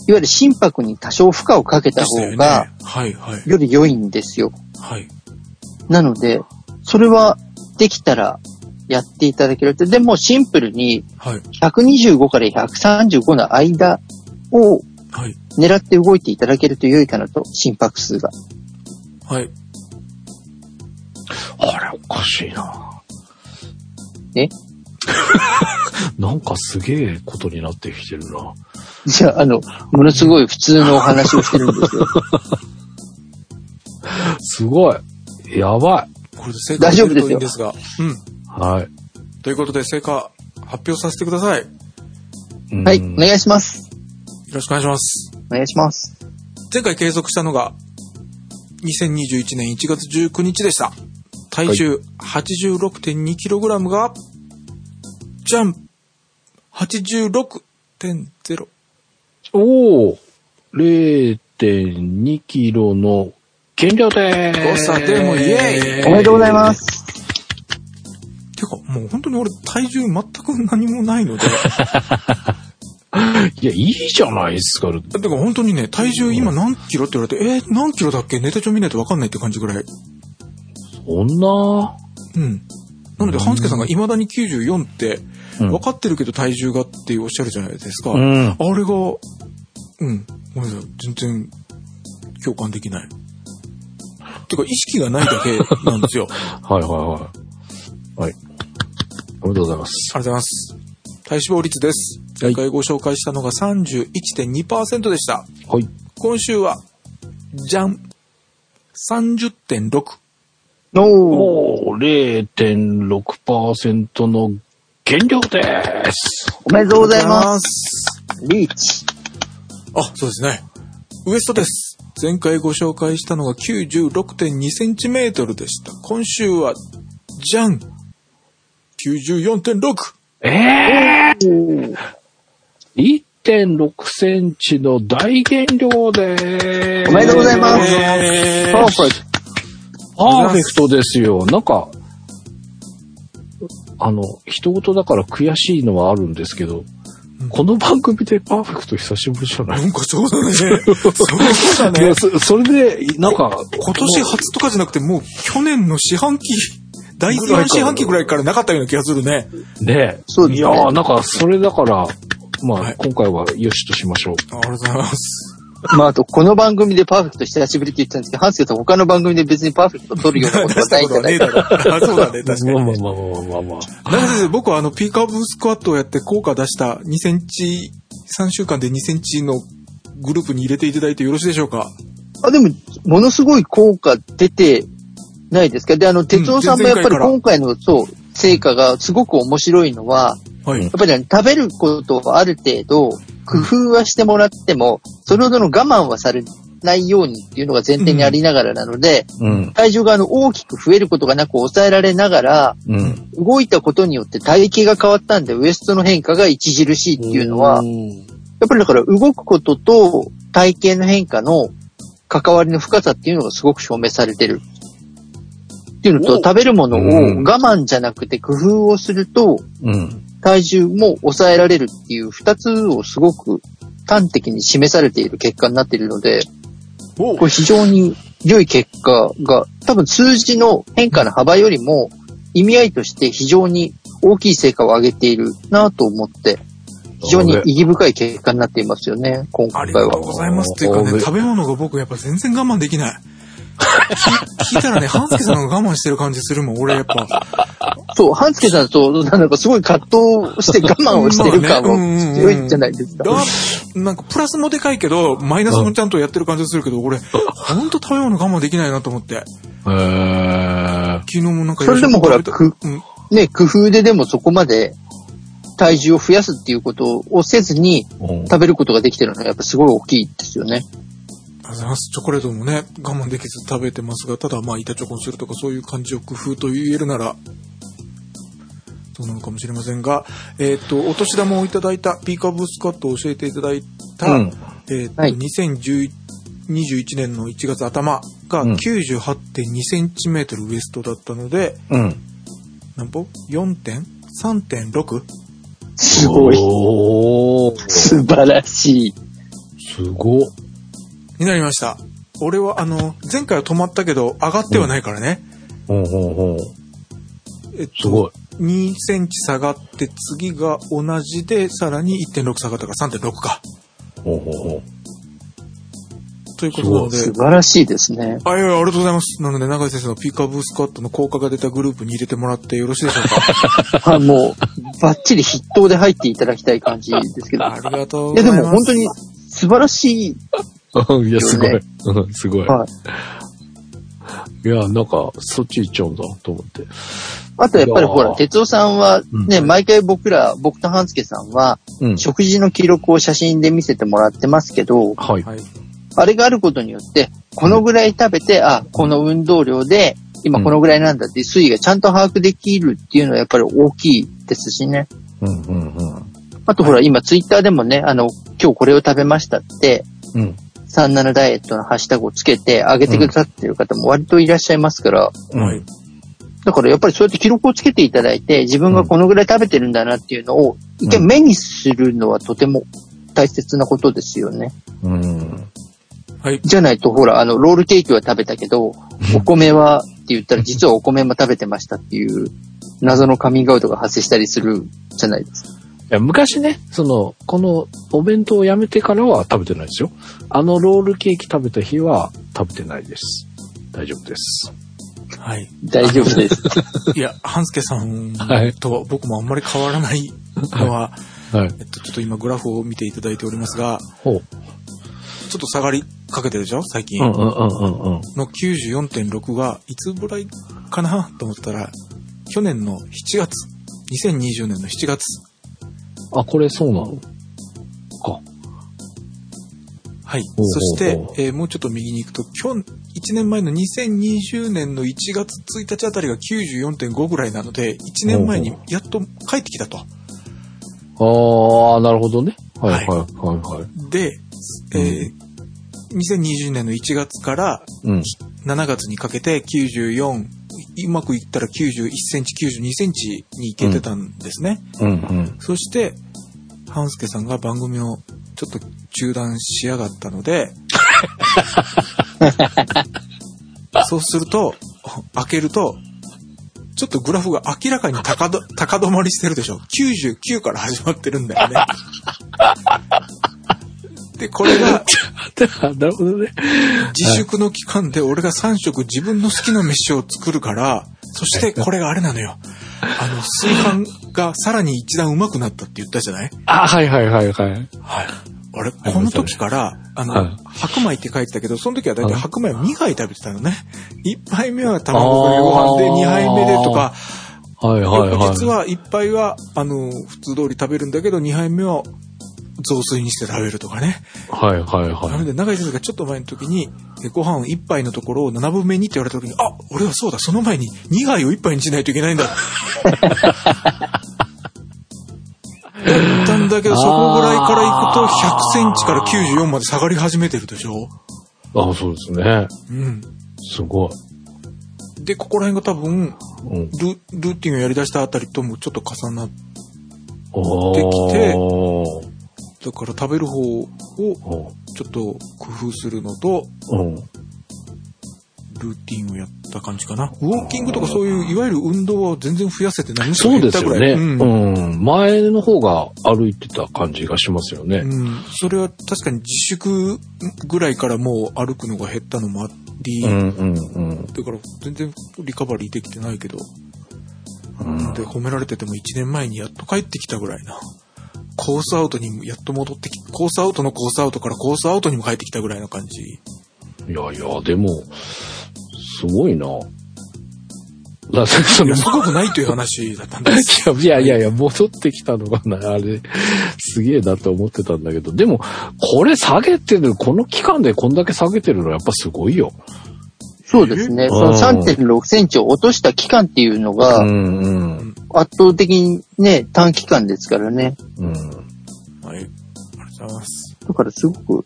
[0.07, 3.49] いわゆる心拍に多少負荷をかけた方が、はい、はい。
[3.49, 4.51] より良いんですよ。
[4.79, 5.07] はい。
[5.87, 6.41] なので、
[6.83, 7.37] それは
[7.77, 8.39] できたら
[8.87, 9.85] やっていただけると。
[9.85, 11.39] でもシンプルにはい。
[11.39, 13.99] 125から135の間
[14.51, 14.81] を
[15.11, 15.35] はい。
[15.57, 18.29] 狙って動いていただけると良いかなと、心拍数が。
[19.27, 19.49] はい。
[21.59, 23.01] あれおかしいな。
[24.35, 24.49] え？
[26.19, 28.53] なんかすげえことになってきてるな。
[29.05, 29.61] じゃあ、あの、
[29.91, 32.07] ものすごい普通のお話をしてるんですよ。
[34.39, 34.95] すごい。
[35.57, 37.73] やばこれで成果が出るといいんですが。
[37.99, 38.09] うん。
[38.09, 38.13] い。
[38.47, 38.89] はい。
[39.41, 40.31] ということで、成果
[40.65, 41.61] 発表させてください。
[41.61, 41.67] よ
[42.71, 43.93] うんはい、お願いします。
[44.53, 45.31] ろしくお願いします。
[45.51, 46.15] お願いします。
[46.73, 47.73] 前回継続したのが、
[48.83, 50.93] 2021年1月19日でした。
[51.49, 54.13] 体重 86.2kg が、
[55.45, 55.75] じゃん
[56.73, 58.67] !86.0。
[59.53, 60.17] おお
[60.73, 63.31] !0.2 キロの
[63.75, 64.87] 減量でーす。
[64.89, 67.03] 誤差でもイエーイおめでとうございます。
[68.55, 70.21] てか、もう本当に俺体重全く
[70.71, 71.43] 何もないので、
[73.61, 74.91] いや、いいじゃないですか。
[74.91, 78.39] てか本当にね、体重今何キロって言われて、えー、何キロだっけ？
[78.39, 79.83] ネタ帳見ないと分かんないって感じぐらい。
[81.05, 81.95] そんな？
[82.35, 82.61] うん。
[83.17, 85.33] なので、半助さんが未だに94って、うん
[85.69, 88.09] 分かってるけど体重がっておっしゃるじゃないですか。
[88.09, 88.47] うん。
[88.49, 90.25] あれが、うん。
[90.55, 90.81] ごめんなさい。
[91.05, 91.49] 全然、
[92.43, 93.09] 共感できない。
[94.47, 96.27] てか、意識がないだけなんですよ。
[96.29, 97.31] ありがとうはいはいは
[98.17, 98.19] い。
[98.21, 98.33] はい。
[99.41, 100.11] おめでとうございます。
[100.13, 100.75] ございます。
[101.23, 102.19] 体脂肪率です。
[102.41, 105.45] 前回ご紹介したのが31.2%でした。
[105.67, 105.87] はい。
[106.17, 106.81] 今週は、
[107.53, 107.99] じゃん。
[109.11, 110.22] 30.6。
[110.95, 111.03] おー。
[111.03, 114.51] おー、0.6%の
[115.05, 115.61] 減量で
[116.11, 116.59] す。
[116.63, 117.61] おめでとうございます。
[118.37, 118.47] す。
[118.47, 119.05] リーチ。
[119.95, 120.61] あ、そうですね。
[121.25, 121.97] ウエストです。
[122.21, 125.91] 前回ご紹介したのが96.2センチメートルでした。
[126.03, 126.73] 今週は、
[127.39, 127.79] じゃん
[129.05, 130.13] !94.6!
[130.41, 131.97] えー、
[132.95, 137.09] 1.6センチの大減量です。
[137.09, 139.32] おめでとうございますえーパーフェク
[140.17, 141.45] パーフェクトですよ。
[141.45, 141.89] なんか、
[143.99, 146.85] あの、人事だから悔しいのはあるんですけど、うん
[147.49, 149.81] この番組でパーフェクト久しぶりじゃない？
[149.81, 150.53] なんかそうだね。
[150.53, 151.13] そう
[151.77, 152.15] だねいや。
[152.15, 156.45] そそれで、なんか、今年初とかじゃなくて、もう去年の四半期、
[157.17, 159.49] 第4四半期ぐらいからなかったような気がするね。
[159.81, 162.07] ねそうですねいやーなんか、それだから、
[162.61, 164.35] まあ、はい今回はよしとしましょう。
[164.35, 165.52] ありがとうございます。
[165.97, 171.47] まあ、あと、この番組でパーフェクト久しぶりって言ってたんですけど、ハンスケさん他の番組で別にパーフェクト取るようなことはないんじゃないか
[171.89, 171.95] な。
[171.95, 172.73] あ そうだね、 確かに。
[172.73, 174.11] まあまあまあまあまあまあ。
[174.11, 177.91] なので、僕はあの、ピーカーブスクワットをやって効果出した2センチ、
[178.39, 179.59] 3週間で2センチの
[180.21, 181.89] グループに入れていただいてよろしいでしょうか？
[182.43, 182.69] あ、でも、
[183.05, 184.85] ものすごい効果出て
[185.51, 185.97] ないですか？
[185.97, 190.91] で、あの、哲夫さんもやっぱり今回の、そう、成果がすごく面白いのは、はいやっ。
[190.91, 193.09] ぱりあの食べることをある程度、
[193.45, 196.43] 工夫はしてもらっても、それほどの我慢はされ
[196.83, 199.71] ないようにっていうのが前提にありながらなので、うん。
[199.73, 203.31] 体重があの大きく増えることがなく抑えられながら、うん。
[203.31, 211.69] 動いたことによって体型が変わったんで、ウエストの変化が著しいっていうのは、やっぱりだから動くことと体型の変化の
[212.27, 214.61] 関わりの深さっていうのがすごく証明されてる。
[215.97, 220.22] っていうのと、お食べるものをうん我慢じゃなくて工夫をすると、うん。
[220.43, 223.61] 体重も抑えられるっていう二つをすごく
[224.07, 226.41] 端的に示されている結果になっているので、
[227.17, 232.09] おこれ非常に良い結果が、多分数字の変化の幅よりも
[232.53, 236.59] 意味合いとして非常に大きい成果を上げているなと思って、
[237.21, 239.85] 非常に意義深い結果になっていますよね、今あ回は。
[239.85, 240.75] りがとうございます。
[240.75, 243.21] というかね、食べ物が僕やっぱ全然我慢できない。
[243.77, 246.77] 聞 聞いたらね、半助さんが我慢してる感じするもん。
[246.79, 247.27] 俺やっぱ。
[248.15, 253.23] そう、半助さんとなんかすごい葛藤して我慢をしてる感も強いんじゃないですか。
[253.23, 253.31] だ
[253.95, 259.35] なんかプラスもでかいけど、マイナスもちゃんとやってる感じするけど、俺、ほんと食べ物我慢できないなと思って。
[259.35, 261.19] へー。
[261.19, 263.03] 昨日もなんかそれでもほら夜食べたうん。
[263.31, 264.93] ね、工夫ででもそこまで
[265.77, 270.85] 体重を増やすっていうことをせずにうん食べることができてるのはやっぱすごい大きいですよね。
[271.65, 272.11] ありがとうございます。
[272.11, 277.35] チョコレートもね、我慢できず食べてますが、ただまあ、板チョコにするとかそういう感じを工夫と言えるなら、
[279.15, 280.25] そうなのかもしれませんが、
[280.59, 283.83] えっ、と、お年玉をいただいた、ピーカーブスカットを教えていただい
[284.17, 284.53] た、うん
[284.89, 286.09] えっ、と、はい2021
[287.15, 292.15] 年の1月頭がうん98.2センチメートルウエストだったので、うん。
[292.97, 295.23] 何歩 ?4.3.6?
[295.95, 296.57] すごい。
[296.59, 297.79] おー。
[297.89, 299.13] 素晴らしい。
[299.95, 300.41] すごっ。
[301.39, 301.97] になりました。
[302.41, 305.43] 俺は、あの、前回は止まったけど、上がってはないからね。
[305.87, 307.79] ほうほうほう。
[307.79, 308.31] えっと、すごい。
[308.59, 313.61] 2センチ下がって、次が同じで、さらに1.6下がったから3.6か。
[314.23, 315.03] ほうほうほう。
[316.57, 318.37] ということなので素、晴らしいですね。
[318.45, 319.41] あ、いやいやありがとうございます。
[319.41, 323.21] なので、長井先生のピーカーブースカットの効果が出たグループに入れてもらってよろしいでしょ
[323.97, 327.65] うか あもう、バッチリ筆頭で入っていただきたい感じですけど。
[327.65, 328.61] ありがとういや、ございます。
[328.61, 329.07] でも本当に
[329.49, 330.37] 素晴らしい。
[330.95, 331.79] いや、すごいよ。
[332.05, 332.67] うん、すごい。
[332.67, 332.85] は
[334.63, 334.67] い。
[334.67, 336.83] いや、なんか、そっち行っちゃうんだと思って。
[337.57, 342.17] あとやっぱりほら、哲夫さんはね、うん毎回僕ら、僕と半助さんは、うん。
[342.17, 345.43] 食事の記録を写真で見せてもらってますけど、はい。
[345.43, 345.59] はい。
[346.15, 355.07] あれがあることによって、このぐらい食べて、あ、この運動量で、今このぐらいなんだっていう推移がちゃんと把握できるっていうのはやっぱり大きいですしね。
[355.41, 356.23] うん、うん、うん。
[356.65, 358.29] あとほら、今ツイッターでもね、あの、
[358.61, 360.03] 今日これを食べましたって、
[360.35, 360.55] うん。
[360.93, 365.81] 37ダイエットのハッシュタグをつけてあげてくださってる方も割といらっしゃいますから、はい。
[366.65, 372.83] だからやっぱりそうやって記録をつけていただいて、自分がこのぐらい食べてるんだなっていうのを、一見目にするのはとても
[373.33, 374.71] 大切なことですよね。
[375.01, 375.67] うん。
[376.41, 376.61] はい。
[376.63, 378.93] じゃないと、ほら、あの、ロールケーキは食べたけど、
[379.35, 382.49] お米はって言ったら、実はお米も食べてましたっていう、
[383.01, 385.72] 謎のカミングアウトが発生したりするじゃないですか。
[386.13, 390.11] いや昔ね、その、このお弁当をやめてからは食べてないですよ。
[390.49, 393.47] あのロールケーキ食べた日は食べてないです。
[393.91, 394.71] 大丈夫です。
[395.39, 395.67] はい。
[395.83, 396.61] 大丈夫です。
[397.17, 400.31] いや、半助さんはいとは僕もあんまり変わらない
[400.73, 401.17] のは、
[401.51, 401.73] はい。
[401.79, 404.41] えっと、ちょっと今グラフを見ていただいておりますが、ほう。
[405.49, 406.83] ちょっと下がりかけてるでしょ？
[406.83, 407.23] 最近。
[407.23, 408.21] うんうんうんうんうん。
[408.37, 410.45] の94.6がいつぐらい
[410.91, 411.31] かな？
[411.39, 411.89] と思ったら、
[412.51, 413.55] 去年の7月、
[414.27, 415.42] 2020年の7月。
[416.35, 417.17] あ、これそうなの？
[418.23, 418.39] か。
[420.25, 420.43] はい。
[420.43, 422.81] そしてえーもうちょっと右に行くと、今日、
[423.31, 429.97] 1年前の2020年の1月1日あたりが94.5ぐらいなので、1年前にやっと帰ってきたと。
[431.19, 432.55] ああ、なるほどね。
[432.79, 434.09] はいはいはいはいはい。
[434.09, 434.31] で、
[434.95, 435.31] えー
[436.13, 438.21] 2020年の1月からうん。
[438.67, 440.45] 7月にかけて94、
[441.05, 444.79] うまくいったら91センチ、92センチにいけてたんですね。
[444.99, 445.55] うんうん。
[445.59, 446.13] そして、
[446.89, 448.17] 半助さんが番組を
[448.55, 448.79] ちょっと
[449.19, 450.71] 中断しやがったので、
[454.07, 454.75] そうすると、
[455.33, 455.97] 開けると、
[456.95, 459.79] ちょっとグラフが明らかに高ど高止まりしてるでしょ。
[459.99, 461.75] 99から始まってるんだよね。
[464.37, 465.03] で、これが
[465.97, 466.51] なるほどね。
[467.17, 472.57] 自粛の期間で俺が3食自分の好きな飯を作るから、そしてこれがあれなのよ。
[473.01, 473.73] あの、炊
[474.05, 476.49] 飯がさらに一段上手くなったって言ったじゃない？
[476.65, 477.71] あ、はいはいはいはい。
[477.71, 477.87] はい。
[478.75, 483.73] 俺、この時から、あの、はい白米って書いてたけど、その時はだいたい白米を2杯食べてたのね。
[484.25, 487.13] 1杯目は卵かけご飯で、あー2杯目でとか、
[487.79, 488.31] はいはいはい。
[488.31, 492.01] 翌日は1杯は、あの、普通通り食べるんだけど、2杯目は
[492.81, 494.23] 雑炊にして食べるとかね。
[494.49, 495.39] はいはいなはい。
[495.39, 496.89] ので、長井先生がちょっと前の時に、
[497.23, 502.45] えご飯を1杯のところを7分目にって言われた時に、あ、俺はそうだ、その前に2杯を1杯にしないといけないんだ。
[502.45, 502.55] だっ
[506.45, 511.09] たんだけど、 そこぐらいから行くと、100センチから94まで下がり始めてるでしょ
[511.75, 512.67] あ、そうですね。
[512.89, 513.21] うん。
[513.59, 514.09] すごい。
[515.23, 516.35] で、ここら辺が多分、
[516.65, 516.89] うん。
[516.91, 519.49] ルルーティンをやり出したあたりともちょっと重なっ
[520.53, 522.32] おできてー
[522.83, 523.87] だから食べる方を
[524.17, 525.19] おちょっと
[525.57, 527.15] 工夫するのと、うん。
[528.79, 530.33] ルーティンをやった感じかな。
[530.41, 533.29] ウォーキングとかそういう、いわゆる運動は全然増やせてない。
[533.29, 533.99] むしろそう減ったぐらい。
[533.99, 534.43] ですよね。
[534.43, 535.03] うんうん。
[535.03, 537.99] 前の方が歩いてた感じがしますよね。
[537.99, 540.19] うん、それは確かに自粛
[540.67, 542.69] ぐらいからもう歩くのが減ったのもあ
[543.01, 544.25] り、うんうんうん。
[544.25, 546.57] だから全然リカバリーできてないけど、
[547.85, 550.77] うんで褒められてても1年前にやっと帰ってきたぐらいな。
[551.65, 556.21] コースアウトにもやっと戻ってき、コースアウトのコースアウトからコースアウトにも帰ってきたぐらいな感じ。
[556.21, 556.35] い
[557.07, 557.87] やいや、でも、
[559.19, 559.67] すごいな。
[561.31, 563.89] だそのすごくないという話だったんです。
[563.97, 566.21] いやいやいや、戻ってきたのがな、あれ、
[566.79, 568.59] すげえなと思ってたんだけど、でも、
[568.97, 572.73] これ下げてる、この期間でこんだけ下げてるのはやっぱすごいよ。
[573.73, 574.29] そうですね。
[574.29, 577.23] その3.6センチを落とした期間っていうのうが。
[578.29, 580.95] 圧倒的にね、短期間ですからね。
[581.17, 581.33] うん。
[581.33, 581.41] はい。
[581.41, 583.77] ありがとうございます。
[583.87, 584.65] だからすごく、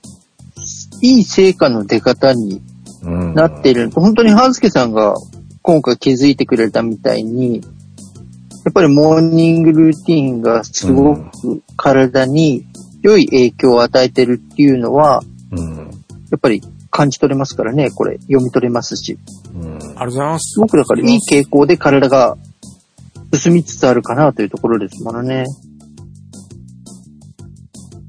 [1.01, 2.61] いい成果の出方に
[3.03, 3.34] うん。
[3.34, 3.89] なっている。
[3.91, 5.15] 本当にハンスケさんが
[5.61, 7.61] 今回気づいてくれたみたいに、
[8.65, 12.65] やっぱりモーニングルーティンがすごく体に
[13.03, 15.77] 良い影響を与えてるっていうのは、うん。
[15.77, 16.61] やっぱり
[16.98, 19.19] 感じ取れますからね、これ読み取れますし。
[19.53, 19.76] うん。
[19.76, 20.53] ありがとうございます。
[20.53, 22.36] すごくだからいい傾向で体が
[23.36, 25.45] 進みつつあるかなというところですものね。